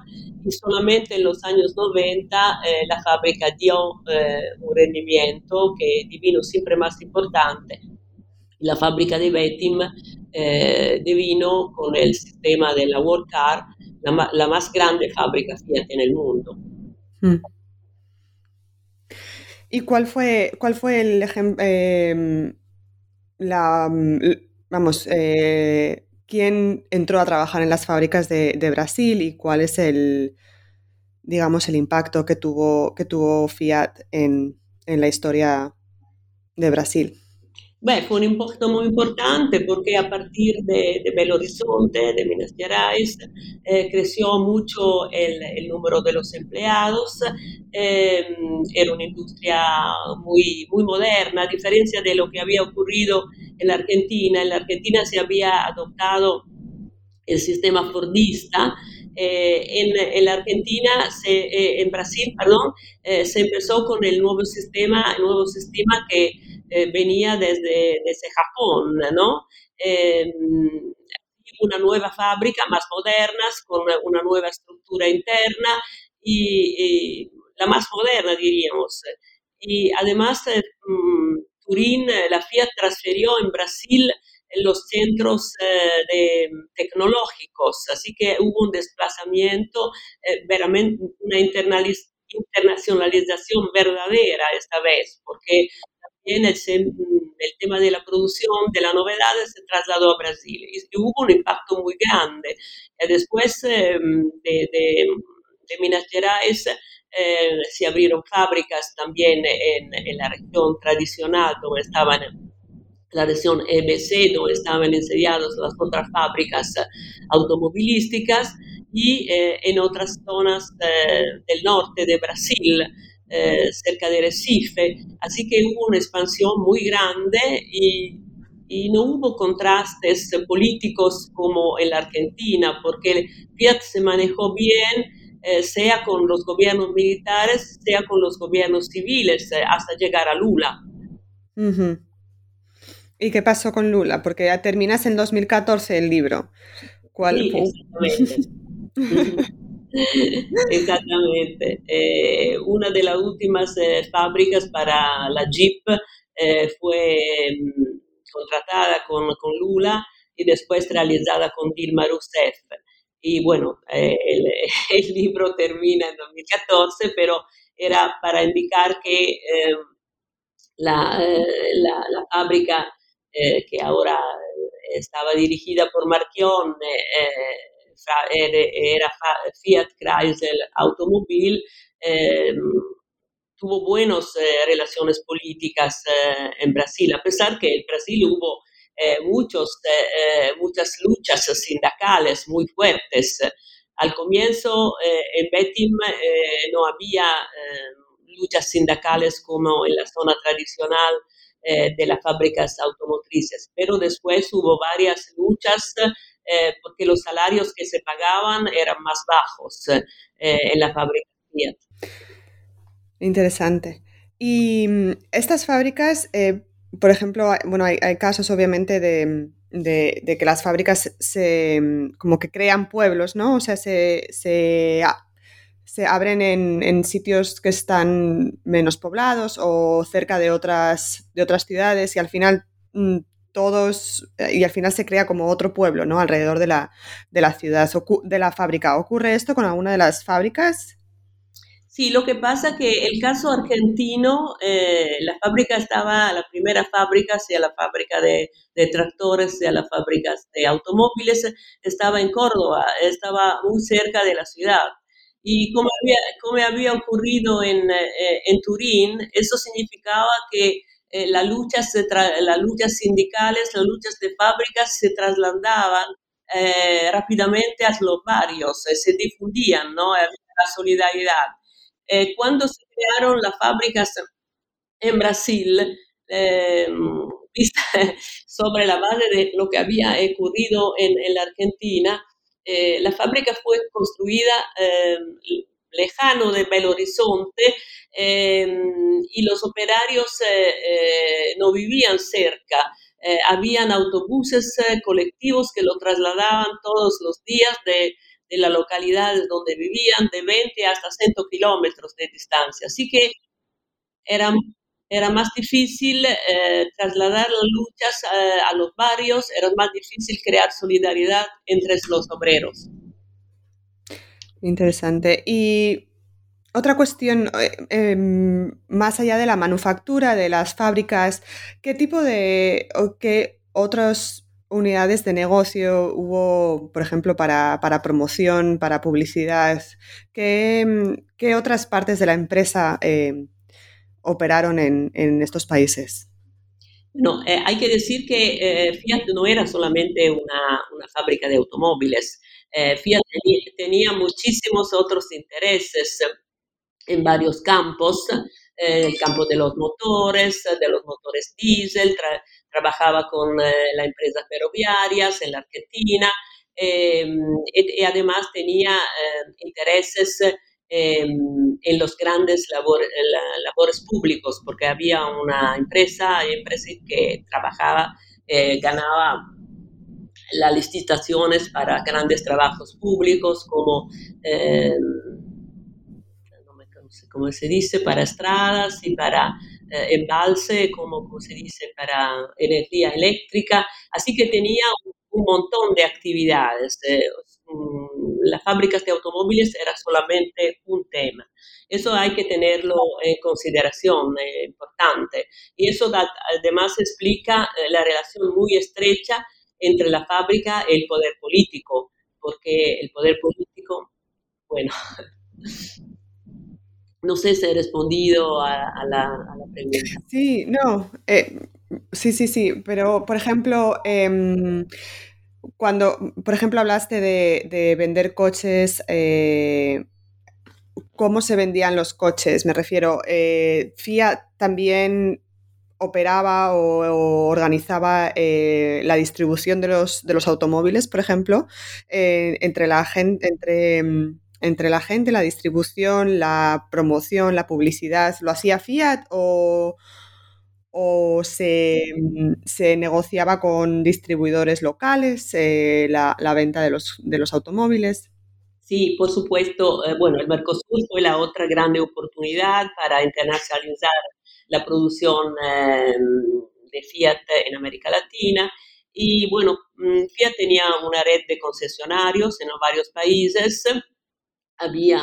y 0.45 0.53
solamente 0.53 1.15
en 1.15 1.25
los 1.25 1.43
años 1.45 1.75
90 1.75 2.37
eh, 2.37 2.87
la 2.87 3.03
fábrica 3.03 3.47
dio 3.59 4.03
eh, 4.13 4.61
un 4.61 4.77
rendimiento 4.77 5.75
que 5.79 6.07
divino 6.11 6.43
siempre 6.43 6.77
más 6.77 7.01
importante. 7.01 7.81
La 8.59 8.77
fábrica 8.77 9.19
de 9.19 9.31
Betim 9.31 9.79
eh, 10.31 11.01
divino 11.03 11.73
con 11.75 11.97
el 11.97 12.15
sistema 12.15 12.75
de 12.75 12.87
la 12.87 13.01
World 13.01 13.31
Car 13.31 13.65
la, 14.03 14.29
la, 14.31 14.47
más 14.47 14.71
grande 14.71 15.09
fábrica 15.09 15.57
Fiat 15.57 15.87
en 15.89 16.01
el 16.01 16.13
mundo. 16.13 16.55
Hmm. 17.23 17.41
¿Y 19.71 19.81
cuál 19.81 20.07
fue, 20.07 20.53
cuál 20.59 20.75
fue 20.75 21.01
el 21.01 21.23
ejemplo? 21.23 21.65
La, 23.39 23.89
mm, 23.91 24.21
vamos, 24.71 25.09
eh, 25.11 26.07
quién 26.27 26.87
entró 26.91 27.21
a 27.21 27.25
trabajar 27.25 27.63
en 27.63 27.71
las 27.71 27.87
fábricas 27.87 28.29
de, 28.29 28.71
Brasil 28.71 29.23
y 29.23 29.37
cuál 29.37 29.61
es 29.61 29.79
el, 29.79 30.37
digamos, 31.23 31.69
el 31.69 31.77
impacto 31.77 32.25
que 32.27 32.37
tuvo, 32.37 32.95
que 32.95 33.05
tuvo 33.05 33.49
Fiat 33.49 34.01
en, 34.13 34.59
en 34.87 35.01
la 35.01 35.09
historia 35.09 35.75
de 36.57 36.71
Brasil. 36.71 37.24
Fue 38.09 38.17
un 38.17 38.25
impacto 38.25 38.71
muy 38.71 38.87
importante 38.87 39.61
porque 39.61 39.95
a 39.95 40.09
partir 40.09 40.55
de, 40.63 41.03
de 41.05 41.13
Belo 41.15 41.35
Horizonte, 41.35 42.15
de 42.15 42.25
Minas 42.25 42.55
Gerais, 42.57 43.19
eh, 43.63 43.91
creció 43.91 44.39
mucho 44.39 45.11
el, 45.13 45.43
el, 45.43 45.69
número 45.69 46.01
de 46.01 46.15
los 46.15 46.33
empleados. 46.33 47.21
Eh, 47.73 48.25
era 48.73 48.95
una 48.95 49.05
industria 49.05 49.63
muy, 50.25 50.67
muy 50.71 50.83
moderna, 50.85 51.43
a 51.43 51.47
diferencia 51.47 52.01
de 52.01 52.15
lo 52.15 52.31
que 52.31 52.41
había 52.41 52.63
ocurrido 52.63 53.25
en 53.59 53.69
la 53.69 53.75
Argentina. 53.75 54.41
En 54.41 54.49
la 54.49 54.57
Argentina 54.57 55.05
se 55.05 55.19
había 55.19 55.67
adoptado 55.67 56.45
el 57.27 57.39
sistema 57.39 57.91
fordista. 57.93 58.75
Eh, 59.17 59.65
en, 59.69 59.97
en, 59.97 60.25
la 60.25 60.35
Argentina, 60.35 60.91
se, 61.11 61.31
eh, 61.31 61.83
en 61.83 61.91
Brasil, 61.91 62.35
perdón, 62.37 62.73
eh, 63.05 63.25
se 63.25 63.43
empezó 63.43 63.85
con 63.85 64.03
el 64.05 64.21
nuevo 64.21 64.45
sistema, 64.45 65.15
el 65.17 65.23
nuevo 65.23 65.47
sistema 65.47 66.05
que 66.09 66.33
eh, 66.71 66.91
venía 66.91 67.37
desde, 67.37 68.01
desde, 68.05 68.29
Japón, 68.35 68.97
¿no? 69.13 69.47
Eh, 69.79 70.33
una 71.61 71.79
nueva 71.79 72.11
fábrica 72.11 72.65
más 72.71 72.85
moderna, 72.91 73.45
con 73.67 73.83
una 74.05 74.23
nueva 74.23 74.49
estructura 74.49 75.07
interna 75.09 75.83
y, 76.23 77.31
la 77.57 77.67
más 77.67 77.87
moderna, 77.93 78.35
diríamos. 78.35 79.03
Y 79.61 79.93
además, 79.93 80.47
eh, 80.49 80.63
mm, 80.87 81.39
Turín, 81.67 82.07
la 82.31 82.43
Fiat 82.43 82.69
transfirió 82.77 83.39
en 83.41 83.51
Brasil 83.51 84.11
los 84.57 84.87
centros 84.89 85.53
de, 85.59 86.51
tecnológicos, 86.75 87.89
así 87.93 88.15
que 88.15 88.37
hubo 88.41 88.67
un 88.67 88.71
desplazamiento, 88.71 89.91
veramente 90.47 91.03
una 91.21 91.39
internacionalización 91.39 93.71
verdadera 93.73 94.45
esta 94.57 94.81
vez, 94.81 95.21
porque 95.25 95.69
el, 96.25 96.45
el, 96.45 97.53
tema 97.59 97.79
de 97.81 97.91
la 97.91 98.05
producción, 98.05 98.73
de 98.73 98.81
la 98.81 98.93
novedad, 98.93 99.35
se 99.47 99.63
trasladó 99.67 100.15
a 100.15 100.19
Brasil 100.19 100.61
y, 100.63 100.97
hubo 100.97 101.13
un 101.19 101.31
impacto 101.31 101.83
muy 101.83 101.97
grande. 101.99 102.57
Y 102.99 103.09
después 103.09 103.63
em, 103.65 104.31
de, 104.43 104.69
de, 104.73 105.07
de, 105.69 105.79
Minas 105.81 106.07
Gerais 106.11 106.67
eh, 106.67 107.59
se 107.71 107.87
abrieron 107.87 108.23
fábricas 108.25 108.95
también 108.97 109.45
en, 109.45 109.95
en, 109.95 110.17
la 110.17 110.29
región 110.31 110.77
tradicional 110.81 111.55
donde 111.63 111.83
estaban 111.83 112.21
la 113.15 113.25
región 113.25 113.63
EBC, 113.69 114.35
donde 114.35 114.55
estaban 114.55 114.93
ensediadas 114.93 115.55
las 115.59 115.73
otras 115.79 116.11
fábricas 116.11 116.75
automovilísticas 117.31 118.55
y 118.93 119.31
eh, 119.31 119.59
en 119.63 119.79
otras 119.79 120.21
zonas 120.25 120.71
eh, 120.81 121.25
del 121.49 121.63
norte 121.65 122.07
de 122.07 122.19
Brasil, 122.19 122.83
eh, 123.29 123.73
cerca 123.73 124.11
de 124.11 124.21
Recife, 124.21 124.99
así 125.21 125.49
que 125.49 125.63
hubo 125.65 125.87
una 125.89 125.97
expansión 125.97 126.53
muy 126.65 126.85
grande 126.85 127.39
y, 127.73 128.21
y, 128.69 128.91
no 128.91 129.05
hubo 129.05 129.37
contrastes 129.37 130.31
políticos 130.47 131.31
como 131.33 131.79
en 131.79 131.91
la 131.91 131.99
Argentina, 131.99 132.81
porque 132.83 133.27
Fiat 133.57 133.81
se 133.81 134.01
manejó 134.03 134.55
bien, 134.55 135.11
eh, 135.43 135.63
sea 135.63 136.05
con 136.05 136.27
los 136.27 136.45
gobiernos 136.45 136.93
militares, 136.95 137.79
sea 137.85 138.05
con 138.07 138.21
los 138.21 138.39
gobiernos 138.39 138.89
civiles, 138.89 139.51
eh, 139.53 139.63
hasta 139.69 139.95
llegar 139.99 140.29
a 140.29 140.35
Lula. 140.35 140.81
¿Y 143.19 143.31
qué 143.31 143.43
pasó 143.43 143.73
con 143.73 143.91
Lula? 143.91 144.23
Porque 144.23 144.47
ya 144.47 144.63
terminas 144.63 145.07
en 145.07 145.17
2014 145.17 145.99
el 145.99 146.09
libro. 146.09 146.51
¿Cuál 147.13 147.39
sí, 147.39 147.53
Exactamente. 148.03 149.55
Exactamente. 150.71 151.83
Eh, 151.87 152.59
una 152.67 152.91
de 152.91 153.03
las 153.03 153.17
últimas 153.17 153.77
eh, 153.77 154.03
fábricas 154.11 154.69
para 154.71 155.29
la 155.31 155.45
Jeep 155.51 155.83
eh, 156.35 156.69
fue 156.81 157.17
mm, 157.61 158.01
contratada 158.33 159.05
con, 159.07 159.29
con, 159.37 159.53
Lula 159.61 160.05
y 160.35 160.45
después 160.45 160.91
realizada 160.91 161.53
con 161.55 161.71
Dilma 161.75 162.07
Rousseff. 162.07 162.57
Y 163.21 163.43
bueno, 163.45 163.81
el, 163.89 165.15
libro 165.15 165.55
termina 165.55 166.09
en 166.09 166.17
2014, 166.17 167.13
pero 167.15 167.45
era 167.77 168.17
para 168.21 168.43
indicar 168.43 169.01
que 169.01 169.39
la, 170.77 171.19
la, 171.19 172.05
la, 172.11 172.27
fábrica 172.33 172.93
que 173.33 173.81
ahora 173.83 174.19
estaba 174.91 175.33
dirigida 175.35 175.89
por 175.91 176.07
Marchion 176.07 176.77
era 178.31 179.11
Fiat 179.63 179.89
Chrysler 179.99 180.55
Automobil, 180.77 181.63
eh, 182.07 182.53
tuvo 183.57 183.87
buenas 183.87 184.37
eh, 184.37 184.67
relaciones 184.67 185.25
políticas 185.27 186.03
eh, 186.07 186.51
en 186.61 186.75
Brasil, 186.75 187.15
a 187.15 187.23
pesar 187.23 187.59
que 187.59 187.77
en 187.77 187.83
Brasil 187.87 188.25
hubo 188.27 188.63
muchos, 189.25 189.81
muchas 190.61 190.97
luchas 191.03 191.47
sindicales 191.47 192.47
muy 192.47 192.65
fuertes. 192.69 193.41
Al 193.97 194.15
comienzo 194.15 194.93
en 195.03 195.49
Betim 195.51 195.91
no 196.73 196.87
había 196.87 197.27
luchas 198.39 198.71
sindicales 198.71 199.43
como 199.45 199.85
en 199.85 199.97
la 199.97 200.07
zona 200.07 200.37
tradicional 200.45 201.15
de 201.65 202.07
las 202.07 202.21
fábricas 202.23 202.79
automotrices, 202.79 203.73
pero 203.75 203.99
después 203.99 204.49
hubo 204.53 204.79
varias 204.79 205.35
luchas 205.37 205.93
eh, 206.47 206.75
porque 206.83 207.07
los 207.07 207.21
salarios 207.21 207.73
que 207.75 207.87
se 207.87 208.01
pagaban 208.01 208.67
eran 208.69 209.03
más 209.03 209.25
bajos 209.27 209.89
eh, 209.89 210.03
en 210.39 210.81
la 210.81 210.93
fábrica. 210.93 211.29
Interesante. 213.21 214.03
Y 214.39 214.87
mm, 214.89 215.13
estas 215.33 215.65
fábricas, 215.67 216.29
eh, 216.33 216.67
por 217.01 217.11
ejemplo, 217.11 217.53
bueno, 217.65 217.85
hay, 217.85 217.99
casos 218.19 218.51
obviamente 218.51 219.01
de, 219.01 219.49
de, 219.71 220.37
que 220.39 220.45
las 220.45 220.63
fábricas 220.63 221.15
se, 221.19 221.81
mm, 221.81 222.17
como 222.19 222.39
que 222.39 222.51
crean 222.51 222.89
pueblos, 222.89 223.37
¿no? 223.37 223.57
O 223.57 223.61
sea, 223.61 223.77
se, 223.77 224.27
se, 224.31 225.03
se 225.85 226.07
abren 226.07 226.43
en, 226.43 226.83
en, 226.83 227.05
sitios 227.05 227.61
que 227.61 227.71
están 227.71 228.59
menos 228.65 228.97
poblados 228.97 229.59
o 229.59 230.05
cerca 230.05 230.39
de 230.39 230.51
otras, 230.51 231.31
de 231.35 231.43
otras 231.43 231.65
ciudades 231.65 232.15
y 232.17 232.19
al 232.19 232.29
final 232.29 232.67
mm, 232.93 233.19
todos, 233.55 234.29
eh, 234.37 234.57
y 234.57 234.65
al 234.65 234.71
final 234.71 234.93
se 234.93 235.07
crea 235.07 235.27
como 235.27 235.49
otro 235.49 235.73
pueblo, 235.73 236.05
¿no? 236.05 236.21
Alrededor 236.21 236.59
de 236.59 236.67
la, 236.67 236.91
de 237.31 237.41
la 237.41 237.55
ciudad, 237.55 237.91
de 238.25 238.39
la 238.39 238.53
fábrica. 238.53 238.99
¿Ocurre 238.99 239.35
esto 239.35 239.55
con 239.55 239.65
alguna 239.65 239.93
de 239.93 239.99
las 239.99 240.25
fábricas? 240.25 240.99
Sí, 241.87 242.11
lo 242.11 242.25
que 242.25 242.35
pasa 242.35 242.77
que 242.77 243.07
el 243.07 243.21
caso 243.21 243.51
argentino, 243.53 244.57
eh, 244.61 245.17
la 245.21 245.39
fábrica 245.41 245.77
estaba, 245.77 246.33
la 246.33 246.45
primera 246.51 246.85
fábrica, 246.85 247.39
sea 247.39 247.61
la 247.61 247.73
fábrica 247.73 248.21
de, 248.21 248.51
tractores, 248.91 249.59
sea 249.59 249.71
la 249.71 249.87
fábrica 249.87 250.35
de 250.53 250.67
automóviles, 250.67 251.55
estaba 251.83 252.21
en 252.21 252.33
Córdoba, 252.33 252.85
estaba 253.01 253.61
muy 253.63 253.81
cerca 253.81 254.25
de 254.25 254.35
la 254.35 254.45
ciudad. 254.45 254.89
Y 255.45 255.73
como 255.73 255.89
había, 256.03 256.17
como 256.43 256.57
había 256.61 256.93
ocurrido 256.95 257.63
en, 257.63 257.89
eh, 257.89 258.43
en 258.47 258.61
Turín, 258.61 259.21
eso 259.33 259.57
significaba 259.57 260.27
que 260.51 260.81
eh, 261.15 261.27
las 261.31 261.47
luchas 261.47 262.97
sindicales, 262.97 263.71
las 263.75 263.85
luchas 263.85 264.19
de 264.21 264.35
fábricas 264.37 264.99
se 264.99 265.11
trasladaban 265.11 266.07
rápidamente 267.13 267.85
a 267.85 267.97
los 268.01 268.21
barrios, 268.25 268.83
se 268.83 269.13
difundían, 269.15 269.95
¿no? 269.95 270.13
la 270.15 270.73
solidaridad. 270.75 271.47
Eh, 272.07 272.35
cuando 272.37 272.69
se 272.69 272.85
crearon 272.95 273.41
las 273.41 273.55
fábricas 273.59 274.13
en 275.01 275.19
Brasil, 275.19 275.99
eh, 276.29 276.89
sobre 278.47 278.87
la 278.87 278.99
base 278.99 279.25
de 279.33 279.53
lo 279.55 279.69
que 279.71 279.79
había 279.79 280.17
ocurrido 280.33 280.95
en, 280.99 281.35
la 281.35 281.43
Argentina, 281.43 282.25
eh, 282.65 283.01
la 283.01 283.13
fábrica 283.13 283.55
fue 283.63 283.79
construida 283.93 284.65
lejano 285.95 286.53
de 286.53 286.65
Belo 286.65 286.91
Horizonte 286.91 287.75
y 288.17 289.43
los 289.43 289.65
operarios 289.65 290.33
no 291.59 291.73
vivían 291.73 292.19
cerca. 292.19 292.93
habían 293.49 293.91
autobuses 293.91 294.77
colectivos 295.05 295.73
que 295.75 295.83
lo 295.83 295.99
trasladaban 295.99 296.69
todos 296.83 297.19
los 297.23 297.43
días 297.45 297.77
de, 297.87 298.15
de 298.49 298.59
las 298.59 298.71
localidades 298.71 299.49
donde 299.49 299.77
vivían, 299.77 300.29
de 300.33 300.43
20 300.43 300.87
hasta 300.87 301.11
100 301.11 301.35
kilómetros 301.51 302.15
de 302.17 302.29
distancia. 302.33 302.87
Así 302.87 303.09
que 303.09 303.33
era, 304.25 304.53
era 305.09 305.31
más 305.31 305.49
difícil 305.55 306.25
eh, 306.27 306.87
trasladar 306.97 307.49
las 307.51 307.63
luchas 307.73 308.23
eh, 308.25 308.61
a 308.71 308.77
los 308.77 308.95
barrios, 308.97 309.51
era 309.51 309.71
más 309.77 309.91
difícil 309.93 310.39
crear 310.45 310.71
solidaridad 310.73 311.47
entre 311.67 311.97
los 312.09 312.27
obreros. 312.31 312.89
Interesante. 314.65 315.43
Y 315.45 316.09
otra 316.73 316.97
cuestión, 316.97 317.51
eh, 317.61 317.77
em, 317.91 318.73
más 318.89 319.21
allá 319.21 319.37
de 319.37 319.45
la 319.45 319.57
manufactura, 319.57 320.35
de 320.35 320.49
las 320.49 320.75
fábricas, 320.75 321.43
¿qué 321.83 321.93
tipo 321.93 322.23
de, 322.23 322.89
qué 323.21 323.61
otros 323.73 324.49
unidades 324.71 325.23
de 325.25 325.35
negocio 325.35 326.15
hubo, 326.15 326.91
por 326.93 327.03
ejemplo, 327.03 327.37
para, 327.37 327.79
promoción, 328.03 328.79
para 328.79 329.03
publicidad? 329.03 329.83
¿Qué, 330.33 330.85
mm, 330.87 331.55
otras 331.59 331.87
partes 331.87 332.19
de 332.19 332.27
la 332.27 332.33
empresa 332.33 332.99
eh, 333.03 333.47
operaron 334.23 334.79
en, 334.79 335.43
estos 335.43 335.67
países? 335.67 336.31
Bueno, 337.13 337.43
eh, 337.47 337.61
hay 337.67 337.77
que 337.77 337.89
decir 337.89 338.27
que 338.27 338.89
eh, 338.89 338.95
Fiat 338.95 339.25
no 339.35 339.47
era 339.47 339.67
solamente 339.67 340.31
una, 340.31 340.81
fábrica 341.13 341.49
de 341.49 341.57
automóviles. 341.57 342.41
Fiat 342.75 343.23
tenía, 343.77 344.13
muchísimos 344.13 344.93
otros 344.93 345.31
intereses 345.31 346.19
en 347.07 347.23
varios 347.23 347.63
campos, 347.63 348.27
el 348.77 349.17
campo 349.19 349.47
de 349.47 349.57
los 349.57 349.77
motores, 349.77 350.63
de 350.81 350.89
los 350.89 351.05
motores 351.05 351.55
diésel, 351.57 352.17
trabajaba 352.71 353.29
con 353.31 353.61
eh, 353.61 353.73
las 353.95 354.07
empresas 354.07 354.45
ferroviarias 354.49 355.43
en 355.43 355.53
la 355.53 355.59
Argentina 355.59 356.31
em, 356.75 357.39
y, 357.73 358.03
además 358.03 358.49
tenía 358.53 358.91
em, 358.91 359.55
intereses 359.59 360.41
em, 360.89 361.79
en 361.83 361.99
los 361.99 362.17
grandes 362.17 362.67
labores 362.71 364.05
públicos, 364.09 364.61
porque 364.65 364.87
había 364.87 365.25
una 365.27 365.77
empresa, 365.77 366.45
empresa 366.45 366.89
que 367.07 367.45
trabajaba, 367.49 368.13
eh, 368.47 368.81
ganaba 368.81 369.41
las 370.53 370.75
licitaciones 370.75 371.71
para 371.71 372.03
grandes 372.03 372.45
trabajos 372.45 372.97
públicos 373.01 373.67
como 373.69 374.09
como 377.35 377.51
se 377.51 377.69
dice, 377.69 378.01
para 378.01 378.23
estradas 378.23 379.01
y 379.03 379.15
para 379.17 379.55
eh, 379.91 380.15
embalse, 380.15 380.91
como, 380.91 381.25
como, 381.25 381.41
se 381.41 381.55
dice, 381.55 381.93
para 381.97 382.49
energía 382.57 383.11
eléctrica. 383.11 383.87
Así 384.13 384.35
que 384.37 384.47
tenía 384.47 384.85
un, 385.31 385.45
montón 385.45 385.95
de 385.97 386.05
actividades. 386.05 386.97
Eh, 387.09 387.25
mm, 387.67 388.51
las 388.51 388.63
fábricas 388.63 389.05
de 389.05 389.11
automóviles 389.11 389.75
era 389.75 389.97
solamente 389.97 390.81
un 390.85 391.09
tema. 391.11 391.45
Eso 391.89 392.15
hay 392.15 392.35
que 392.35 392.45
tenerlo 392.45 392.95
en 393.23 393.35
consideración, 393.43 394.35
eh, 394.39 394.67
importante. 394.67 395.49
Y 395.77 395.89
eso 395.89 396.13
además 396.57 396.95
explica 397.01 397.69
la 397.91 398.05
relación 398.05 398.55
muy 398.55 398.77
estrecha 398.77 399.45
entre 399.87 400.11
la 400.11 400.25
fábrica 400.27 400.85
y 400.89 401.03
el 401.03 401.07
poder 401.07 401.33
político, 401.41 402.13
porque 402.41 403.01
el 403.01 403.11
poder 403.11 403.39
político, 403.41 404.11
bueno, 404.69 404.93
No 407.25 407.37
sé 407.37 407.55
si 407.55 407.65
he 407.65 407.75
respondido 407.75 408.61
a, 408.61 408.93
la, 409.09 409.31
pregunta. 409.73 409.99
Sí, 410.29 410.67
no, 410.67 411.11
eh, 411.27 411.59
sí, 412.13 412.33
sí, 412.33 412.47
sí, 412.47 412.83
pero 412.85 413.25
por 413.25 413.37
ejemplo, 413.37 413.99
em, 414.05 414.87
cuando, 415.79 416.35
por 416.45 416.53
ejemplo, 416.53 416.81
hablaste 416.81 417.21
de, 417.21 417.95
vender 417.97 418.35
coches, 418.35 419.03
eh, 419.09 420.05
¿cómo 421.17 421.41
se 421.41 421.57
vendían 421.57 421.97
los 421.97 422.13
coches? 422.13 422.67
Me 422.67 422.75
refiero, 422.75 423.23
eh, 423.27 423.95
Fiat 423.97 424.41
también 424.59 425.41
operaba 426.05 426.75
o, 426.75 427.49
organizaba 427.49 428.33
la 428.37 429.15
distribución 429.17 429.81
de 429.81 429.89
los, 429.89 430.23
de 430.23 430.35
los 430.35 430.49
automóviles, 430.49 431.09
por 431.09 431.21
ejemplo, 431.21 431.67
entre 432.09 432.87
la 432.87 433.05
gente, 433.05 433.49
entre 433.49 433.99
em, 433.99 434.39
entre 434.65 434.89
la 434.89 435.01
gente, 435.01 435.31
la 435.31 435.43
distribución, 435.43 436.39
la 436.39 436.89
promoción, 436.91 437.55
la 437.55 437.67
publicidad, 437.67 438.35
¿lo 438.41 438.51
hacía 438.51 438.79
Fiat 438.79 439.27
o, 439.29 439.97
se, 441.43 442.15
negociaba 442.97 443.61
con 443.61 444.03
distribuidores 444.03 444.81
locales 444.81 445.53
eh, 445.53 446.07
la, 446.09 446.55
venta 446.55 446.81
de 446.81 446.89
los, 446.91 447.17
de 447.23 447.39
los 447.39 447.53
automóviles? 447.53 448.31
Sí, 448.81 449.17
por 449.19 449.31
supuesto. 449.31 450.07
Eh, 450.07 450.15
bueno, 450.19 450.39
el 450.39 450.49
Mercosur 450.49 451.01
fue 451.11 451.21
la 451.21 451.37
otra 451.37 451.67
grande 451.67 452.01
oportunidad 452.01 452.87
para 452.97 453.23
internacionalizar 453.23 454.11
la 454.69 454.85
producción 454.85 455.55
em, 455.63 456.63
de 456.93 457.03
Fiat 457.03 457.41
en 457.67 457.77
América 457.77 458.11
Latina. 458.11 458.71
Y 459.13 459.49
bueno, 459.51 459.79
mm, 459.97 460.27
Fiat 460.35 460.53
tenía 460.57 460.85
una 461.07 461.23
red 461.23 461.43
de 461.49 461.59
concesionarios 461.59 462.61
en 462.61 462.69
varios 462.81 463.11
países 463.11 463.85
había 464.79 465.23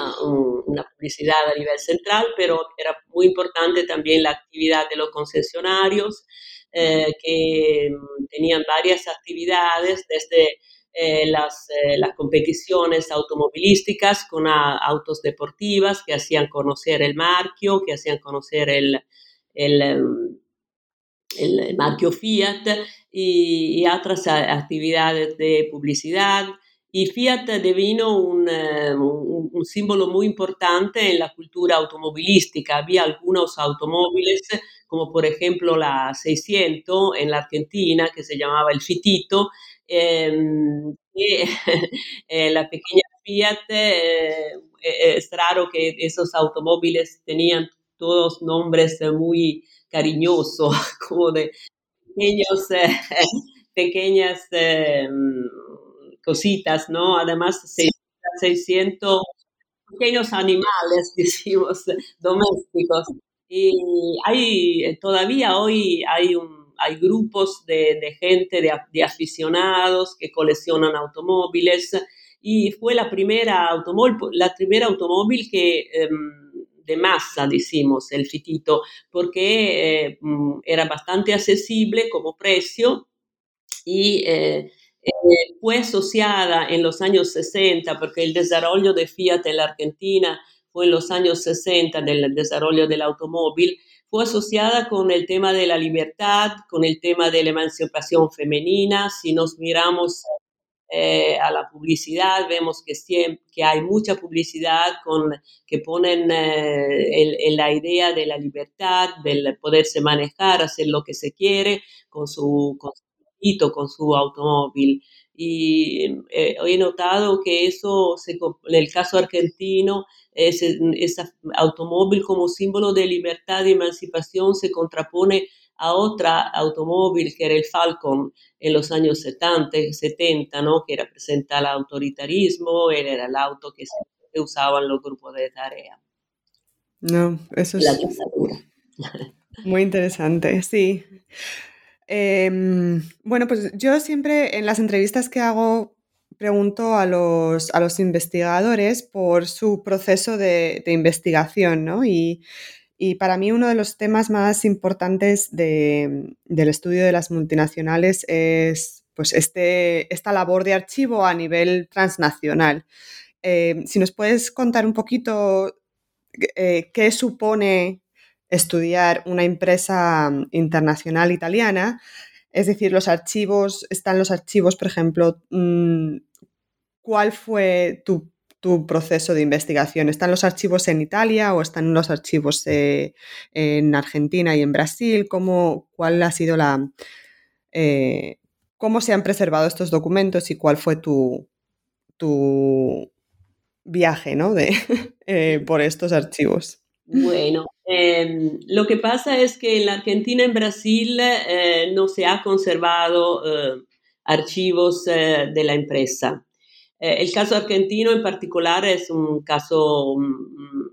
una 0.65 0.85
publicidad 0.95 1.51
a 1.53 1.57
nivel 1.57 1.77
central, 1.79 2.27
pero 2.37 2.59
era 2.77 2.97
muy 3.09 3.27
importante 3.27 3.83
también 3.83 4.23
la 4.23 4.31
actividad 4.31 4.89
de 4.89 4.95
los 4.95 5.09
concesionarios, 5.11 6.25
eh, 6.71 7.13
que 7.21 7.89
mm, 7.91 8.25
tenían 8.27 8.63
varias 8.67 9.07
actividades, 9.07 10.05
desde 10.07 10.59
eh, 10.93 11.25
las, 11.29 11.67
eh, 11.69 11.97
las, 11.97 12.15
competiciones 12.15 13.11
automovilísticas 13.11 14.25
con 14.29 14.47
autos 14.47 15.21
deportivas 15.21 16.03
que 16.05 16.13
hacían 16.13 16.47
conocer 16.47 17.01
el 17.01 17.15
marquio, 17.15 17.81
que 17.85 17.93
hacían 17.93 18.19
conocer 18.19 18.69
el, 18.69 19.01
el, 19.53 19.81
em, 19.81 20.37
el 21.37 21.75
marquio 21.77 22.11
Fiat 22.11 22.67
y, 23.11 23.81
y 23.81 23.87
otras 23.87 24.27
actividades 24.27 25.37
de 25.37 25.67
publicidad 25.71 26.47
y 26.93 27.05
Fiat 27.07 27.45
devino 27.45 28.09
eh, 28.49 28.93
un, 28.93 29.49
un, 29.53 29.65
símbolo 29.65 30.07
muy 30.07 30.25
importante 30.25 31.09
en 31.09 31.19
la 31.19 31.33
cultura 31.33 31.77
automovilística. 31.77 32.77
Había 32.77 33.03
algunos 33.03 33.57
automóviles, 33.57 34.41
como 34.87 35.11
por 35.11 35.25
ejemplo 35.25 35.77
la 35.77 36.13
600 36.13 37.13
en 37.17 37.31
la 37.31 37.37
Argentina, 37.39 38.09
que 38.13 38.23
se 38.23 38.37
llamaba 38.37 38.71
el 38.73 38.81
Fitito, 38.81 39.49
em, 39.87 40.93
eh, 42.27 42.51
la 42.51 42.69
pequeña 42.69 43.03
Fiat, 43.23 43.59
eh, 43.69 44.51
es 44.81 45.29
raro 45.31 45.69
que 45.71 45.95
esos 45.99 46.33
automóviles 46.35 47.21
tenían 47.23 47.69
todos 48.01 48.41
nombres 48.41 48.99
muy 49.13 49.63
cariñosos, 49.91 50.75
como 51.07 51.31
de 51.31 51.51
pequeños, 52.07 52.67
pequeñas 53.75 54.47
em, 54.49 55.43
cositas, 56.25 56.89
¿no? 56.89 57.19
Además, 57.19 57.61
600 58.39 59.21
pequeños 59.91 60.33
animales, 60.33 61.13
decimos, 61.15 61.85
domésticos. 62.19 63.05
Y 63.47 63.71
hay, 64.25 64.97
todavía 64.99 65.57
hoy 65.57 66.03
hay, 66.09 66.33
un, 66.33 66.73
hay 66.79 66.95
grupos 66.95 67.63
de, 67.67 67.99
de 68.01 68.15
gente, 68.19 68.61
de, 68.61 68.71
de, 68.91 69.03
aficionados 69.03 70.15
que 70.17 70.31
coleccionan 70.31 70.95
automóviles 70.95 71.91
y 72.41 72.71
fue 72.71 72.95
la 72.95 73.09
primera 73.11 73.67
automóvil, 73.67 74.15
la 74.31 74.55
primera 74.55 74.87
automóvil 74.87 75.47
que 75.51 75.81
em, 75.93 76.50
de 76.91 76.97
masa, 76.97 77.47
decimos, 77.47 78.11
el 78.11 78.25
fitito, 78.27 78.81
porque 79.09 80.17
mm, 80.21 80.59
era 80.63 80.85
bastante 80.85 81.33
accesible 81.33 82.09
como 82.09 82.37
precio 82.37 83.07
y 83.85 84.23
fue 85.59 85.77
asociada 85.79 86.67
en 86.67 86.83
los 86.83 87.01
años 87.01 87.33
60, 87.33 87.97
porque 87.99 88.23
el 88.23 88.33
desarrollo 88.33 88.93
de 88.93 89.07
Fiat 89.07 89.45
en 89.45 89.57
la 89.57 89.65
Argentina 89.65 90.39
fue 90.71 90.85
en 90.85 90.91
los 90.91 91.11
años 91.11 91.43
60 91.43 92.01
del 92.01 92.35
desarrollo 92.35 92.87
del 92.87 93.01
automóvil, 93.01 93.77
fue 94.11 94.25
asociada 94.25 94.89
con 94.89 95.09
el 95.09 95.25
tema 95.25 95.53
de 95.53 95.65
la 95.65 95.77
libertad, 95.77 96.51
con 96.69 96.83
el 96.83 96.99
tema 96.99 97.31
de 97.31 97.45
la 97.45 97.51
emancipación 97.51 98.29
femenina. 98.29 99.09
Si 99.09 99.31
nos 99.31 99.57
miramos 99.57 100.23
eh, 100.93 101.39
a 101.39 101.51
la 101.51 101.69
publicidad, 101.69 102.49
vemos 102.49 102.83
que, 102.85 102.95
siempre, 102.95 103.41
que 103.49 103.63
hay 103.63 103.81
mucha 103.81 104.15
publicidad 104.15 104.95
con, 105.05 105.31
que 105.65 105.79
ponen 105.79 106.29
eh, 106.29 107.37
en 107.47 107.55
la 107.55 107.71
idea 107.71 108.11
de 108.11 108.25
la 108.25 108.37
libertad, 108.37 109.09
del 109.23 109.57
poderse 109.61 110.01
manejar, 110.01 110.61
hacer 110.61 110.87
lo 110.87 111.03
que 111.03 111.13
se 111.13 111.31
quiere 111.31 111.81
con 112.09 112.27
su, 112.27 112.75
con 112.79 112.91
con 113.73 113.89
su 113.89 114.15
automóvil. 114.15 115.01
Y 115.33 116.05
eh, 116.29 116.55
he 116.65 116.77
notado 116.77 117.39
que 117.43 117.65
eso, 117.65 118.15
en 118.27 118.75
el 118.75 118.91
caso 118.91 119.17
argentino, 119.17 120.05
ese, 120.33 120.77
automóvil 121.55 122.23
como 122.23 122.47
símbolo 122.47 122.93
de 122.93 123.07
libertad 123.07 123.65
y 123.65 123.71
emancipación 123.71 124.55
se 124.55 124.71
contrapone 124.71 125.47
a 125.77 125.93
otra 125.93 126.41
automóvil 126.49 127.33
que 127.35 127.45
era 127.45 127.55
el 127.55 127.65
Falcon 127.65 128.33
en 128.59 128.73
los 128.73 128.91
años 128.91 129.21
70, 129.21 129.77
70 129.91 130.61
¿no? 130.61 130.83
que 130.87 130.95
representa 130.95 131.59
el 131.59 131.65
autoritarismo, 131.65 132.91
él 132.91 133.07
era 133.07 133.25
el 133.25 133.35
auto 133.35 133.73
que, 133.73 133.85
se, 133.85 134.39
usaban 134.39 134.87
los 134.87 135.01
grupos 135.01 135.33
de 135.35 135.49
tarea. 135.49 135.99
No, 137.01 137.39
eso 137.55 137.77
es... 137.77 137.99
Muy 139.65 139.81
interesante, 139.81 140.61
sí. 140.61 141.03
Em, 142.07 143.01
bueno, 143.23 143.47
pues 143.47 143.71
yo 143.73 143.99
siempre 143.99 144.57
en 144.57 144.65
las 144.65 144.79
entrevistas 144.79 145.29
que 145.29 145.39
hago 145.39 145.95
pregunto 146.37 146.95
a 146.95 147.05
los, 147.05 147.69
a 147.73 147.79
los 147.79 147.99
investigadores 147.99 149.03
por 149.03 149.45
su 149.47 149.83
proceso 149.83 150.37
de, 150.37 150.83
investigación, 150.87 151.85
¿no? 151.85 152.03
Y, 152.03 152.41
para 153.15 153.37
mí 153.37 153.51
uno 153.51 153.67
de 153.67 153.73
los 153.73 153.97
temas 153.97 154.29
más 154.29 154.63
importantes 154.63 155.49
del 155.51 156.37
estudio 156.47 157.03
de 157.03 157.11
las 157.11 157.31
multinacionales 157.31 158.25
es 158.27 159.03
pues 159.15 159.33
este, 159.33 160.13
esta 160.13 160.31
labor 160.31 160.63
de 160.63 160.73
archivo 160.73 161.25
a 161.25 161.33
nivel 161.33 161.89
transnacional. 161.91 162.85
Eh, 163.41 163.83
si 163.87 163.97
nos 163.97 164.11
puedes 164.11 164.51
contar 164.51 164.85
un 164.85 164.93
poquito 164.93 165.79
eh, 166.55 166.91
qué 166.93 167.11
supone 167.11 168.01
estudiar 168.49 169.23
una 169.25 169.45
empresa 169.45 170.31
internacional 170.51 171.31
italiana, 171.31 172.01
es 172.51 172.67
decir, 172.67 172.91
los 172.91 173.07
archivos, 173.07 173.87
están 173.89 174.19
los 174.19 174.29
archivos, 174.29 174.75
por 174.75 174.89
ejemplo, 174.89 175.41
mm, 175.49 176.17
¿cuál 177.01 177.31
fue 177.31 178.03
tu, 178.05 178.31
proceso 178.87 179.33
de 179.33 179.41
investigación? 179.41 180.09
¿Están 180.09 180.31
los 180.31 180.43
archivos 180.43 180.87
en 180.87 181.01
Italia 181.01 181.53
o 181.53 181.61
están 181.61 181.93
los 181.93 182.09
archivos 182.09 182.65
eh, 182.67 183.13
en 183.53 183.95
Argentina 183.95 184.55
y 184.55 184.61
en 184.61 184.71
Brasil? 184.71 185.27
¿Cómo, 185.27 185.87
¿Cuál 185.91 186.21
ha 186.23 186.31
sido 186.31 186.57
la... 186.57 186.89
Eh, 187.71 188.37
¿Cómo 188.77 189.01
se 189.01 189.13
han 189.13 189.23
preservado 189.23 189.67
estos 189.67 189.91
documentos 189.91 190.49
y 190.49 190.57
cuál 190.57 190.77
fue 190.77 190.95
tu, 190.95 191.47
tu 192.17 193.11
viaje 193.83 194.35
¿no? 194.35 194.53
de, 194.53 194.73
eh, 195.27 195.63
por 195.65 195.81
estos 195.81 196.11
archivos? 196.11 196.81
Bueno, 197.05 197.65
em, 197.85 198.59
lo 198.67 198.87
que 198.87 198.97
pasa 198.97 199.37
es 199.37 199.57
que 199.57 199.77
en 199.77 199.85
la 199.85 199.93
Argentina 199.95 200.43
y 200.43 200.45
en 200.45 200.53
Brasil 200.53 201.19
no 201.93 202.07
se 202.07 202.25
ha 202.25 202.41
conservado 202.41 203.43
archivos 204.23 205.05
de 205.05 205.63
la 205.63 205.73
empresa. 205.73 206.45
Eh, 207.01 207.23
el 207.23 207.31
caso 207.31 207.55
argentino 207.55 208.11
en 208.11 208.21
particular 208.21 208.85
es 208.85 209.09
un 209.09 209.41
caso 209.41 210.15
mm, 210.17 210.87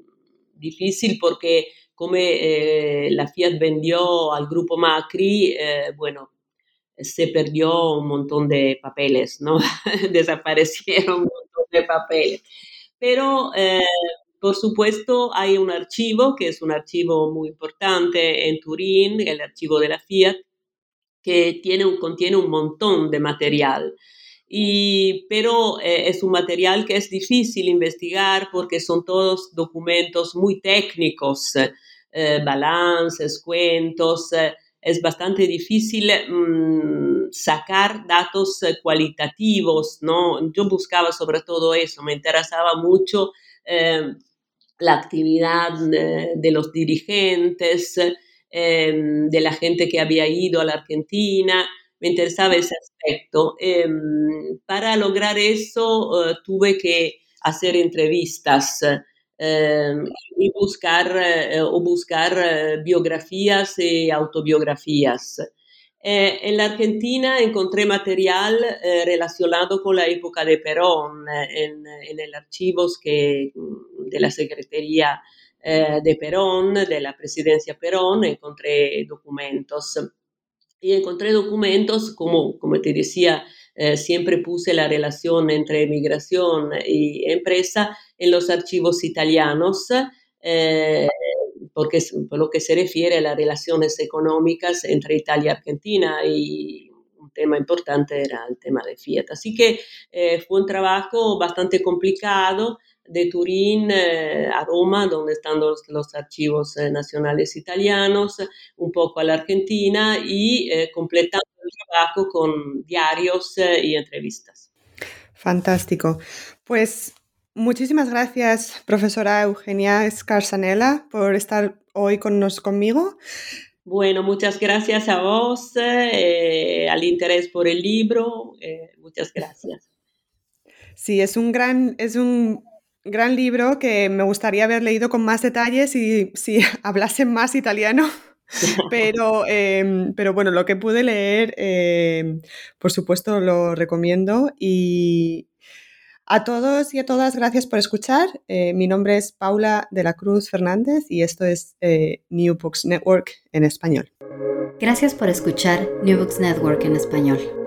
difícil 0.55 1.19
porque 1.21 1.69
como 1.95 2.15
eh, 2.17 3.09
la 3.11 3.29
Fiat 3.29 3.59
vendió 3.59 4.33
al 4.33 4.47
grupo 4.49 4.79
Macri, 4.79 5.57
eh, 5.59 5.93
bueno, 5.97 6.31
se 6.97 7.29
perdió 7.29 7.93
un 7.99 8.09
montón 8.09 8.49
de 8.49 8.79
papeles, 8.81 9.41
¿no? 9.41 9.59
Desaparecieron 10.13 11.17
un 11.17 11.21
montón 11.23 11.65
de 11.73 11.83
papeles. 11.83 12.43
Pero, 12.99 13.53
por 14.41 14.57
supuesto, 14.57 15.31
hay 15.35 15.59
un 15.59 15.71
archivo, 15.71 16.35
que 16.37 16.49
es 16.49 16.63
un 16.63 16.73
archivo 16.73 17.33
muy 17.33 17.49
importante 17.49 18.49
en 18.49 18.59
Turín, 18.61 19.21
el 19.21 19.41
archivo 19.41 19.79
de 19.79 19.89
la 19.89 20.01
Fiat, 20.01 20.37
que 21.23 21.61
tiene 21.63 21.85
contiene 21.99 22.37
un 22.37 22.51
montón 22.51 23.11
de 23.11 23.21
material 23.21 23.95
pero 25.29 25.79
eh, 25.81 26.09
es 26.09 26.23
un 26.23 26.31
material 26.31 26.87
que 26.87 26.97
es 26.97 27.11
difícil 27.11 27.69
investigar 27.69 28.49
porque 28.51 28.81
son 28.81 29.05
todos 29.05 29.55
documentos 29.55 30.35
muy 30.35 30.61
técnicos, 30.61 31.53
eh, 32.13 32.41
balances, 32.45 33.43
cuentos. 33.45 34.33
Eh, 34.33 34.55
es 34.81 35.03
bastante 35.03 35.47
difícil 35.47 36.11
mm, 36.29 37.31
sacar 37.31 38.07
datos 38.07 38.61
cualitativos, 38.83 39.99
¿no? 40.01 40.53
Yo 40.53 40.69
buscaba 40.69 41.13
sobre 41.13 41.43
todo 41.43 41.75
eso, 41.75 42.03
me 42.03 42.15
interesaba 42.15 42.77
mucho 42.77 43.33
la 44.79 44.95
actividad 44.95 45.73
de 45.79 46.51
los 46.53 46.73
dirigentes, 46.73 47.97
de 48.51 49.41
la 49.43 49.53
gente 49.53 49.91
que 49.91 50.01
había 50.01 50.27
ido 50.27 50.63
a 50.63 50.65
la 50.65 50.73
Argentina, 50.75 51.69
me 52.01 52.09
interesaba 52.09 52.55
ese 52.55 52.75
aspecto. 52.77 53.55
Em, 53.59 54.59
para 54.67 54.97
lograr 54.97 55.39
eso 55.39 56.31
eh, 56.31 56.37
tuve 56.45 56.79
que 56.79 57.21
hacer 57.43 57.77
entrevistas 57.77 58.81
em, 59.39 60.05
y 60.37 60.51
buscar, 60.53 61.17
eh, 61.17 61.61
o 61.63 61.81
buscar 61.81 62.33
eh, 62.39 62.83
biografías 62.83 63.79
y 63.79 64.11
autobiografías. 64.11 65.39
en 66.01 66.57
la 66.57 66.67
Argentina 66.67 67.41
encontré 67.41 67.85
material 67.85 68.57
relacionado 69.05 69.83
con 69.83 69.97
la 69.97 70.07
época 70.07 70.45
de 70.45 70.59
Perón 70.59 71.25
en, 71.29 71.85
en 71.87 72.21
el 72.21 72.35
archivos 72.35 72.99
que, 73.03 73.53
de 74.13 74.21
la 74.21 74.31
Secretaría 74.31 75.21
de 75.65 76.17
Perón, 76.21 76.75
de 76.75 77.01
la 77.01 77.17
presidencia 77.17 77.77
Perón, 77.79 78.25
encontré 78.25 79.05
documentos 79.07 79.99
y 80.81 80.93
encontré 80.93 81.33
documentos, 81.33 82.15
como, 82.15 82.59
como 82.59 82.81
te 82.81 82.93
decía, 82.93 83.45
eh, 83.75 83.97
siempre 83.97 84.39
puse 84.39 84.75
la 84.75 84.89
relación 84.89 85.51
entre 85.51 85.87
migración 85.87 86.71
y 86.87 87.31
empresa 87.31 87.97
en 88.17 88.31
los 88.31 88.51
archivos 88.51 89.05
italianos, 89.05 89.87
eh, 90.41 91.09
porque 91.73 92.01
por 92.29 92.39
lo 92.39 92.51
que 92.51 92.61
se 92.61 92.75
refiere 92.75 93.19
a 93.19 93.21
las 93.21 93.37
relaciones 93.37 93.99
económicas 94.01 94.85
entre 94.85 95.17
Italia 95.17 95.53
y 95.53 95.57
Argentina 95.57 96.17
y 96.25 96.91
un 97.19 97.31
tema 97.31 97.59
importante 97.59 98.21
era 98.23 98.47
el 98.49 98.59
tema 98.59 98.83
de 98.85 98.97
Fiat. 98.97 99.27
Así 99.31 99.55
que 99.55 99.81
eh, 100.11 100.41
fue 100.41 100.61
un 100.61 100.67
trabajo 100.67 101.39
bastante 101.39 101.83
complicado 101.83 102.79
de 103.09 103.27
Turín 103.27 103.91
eh, 103.91 104.47
a 104.47 104.65
Roma, 104.65 105.07
donde 105.07 105.33
están 105.33 105.59
los, 105.59 106.15
archivos 106.15 106.77
eh, 106.77 106.91
nacionales 106.91 107.57
italianos, 107.57 108.37
un 108.77 108.93
poco 108.93 109.21
a 109.21 109.25
la 109.25 109.35
Argentina 109.35 110.19
y 110.23 110.71
eh, 110.71 110.91
completando 110.95 111.45
el 111.63 111.71
trabajo 111.89 112.29
con 112.29 112.85
diarios 112.85 113.55
y 113.83 113.97
entrevistas. 113.97 114.71
Fantástico. 115.35 116.19
Pues 116.65 117.15
muchísimas 117.55 118.11
gracias, 118.11 118.83
profesora 118.87 119.43
Eugenia 119.43 120.07
Escarzanela, 120.07 121.07
por 121.11 121.35
estar 121.35 121.79
hoy 121.95 122.19
con 122.19 122.39
nos, 122.39 122.61
conmigo. 122.61 123.17
Bueno, 123.85 124.23
muchas 124.23 124.61
gracias 124.61 125.09
a 125.09 125.23
vos, 125.23 125.73
al 125.77 127.05
interés 127.05 127.49
por 127.49 127.67
el 127.69 127.81
libro. 127.81 128.53
muchas 128.99 129.33
gracias. 129.33 129.89
Sí, 130.95 131.21
es 131.21 131.37
un 131.37 131.53
gran, 131.53 131.95
es 131.99 132.17
un 132.17 132.68
gran 133.11 133.37
libro 133.37 133.79
que 133.79 134.09
me 134.09 134.23
gustaría 134.23 134.65
haber 134.65 134.83
leído 134.83 135.09
con 135.09 135.25
más 135.25 135.43
detalles 135.43 135.95
y 135.97 136.33
si 136.35 136.61
hablasen 136.83 137.33
más 137.33 137.55
italiano. 137.55 138.09
Pero, 138.91 139.45
em, 139.47 140.15
pero 140.15 140.33
bueno, 140.33 140.51
lo 140.51 140.65
que 140.65 140.75
pude 140.75 141.03
leer, 141.03 141.53
em, 141.59 142.41
por 142.79 142.91
supuesto, 142.91 143.41
lo 143.41 143.75
recomiendo. 143.75 144.51
Y 144.59 145.49
a 146.25 146.45
todos 146.45 146.95
y 146.95 146.99
a 146.99 147.07
todas, 147.07 147.37
gracias 147.37 147.67
por 147.67 147.79
escuchar. 147.79 148.29
Eh, 148.49 148.73
mi 148.75 148.87
nombre 148.87 149.17
es 149.17 149.33
Paula 149.33 149.89
de 149.91 150.03
la 150.03 150.15
Cruz 150.15 150.51
Fernández 150.51 151.05
y 151.09 151.23
esto 151.23 151.45
es 151.45 151.77
eh, 151.81 152.23
New 152.31 152.57
Books 152.59 152.85
Network 152.85 153.33
en 153.53 153.65
español. 153.65 154.13
Gracias 154.81 155.15
por 155.15 155.29
escuchar 155.29 155.89
New 156.03 156.19
Books 156.19 156.39
Network 156.39 156.85
en 156.85 156.97
español. 156.97 157.58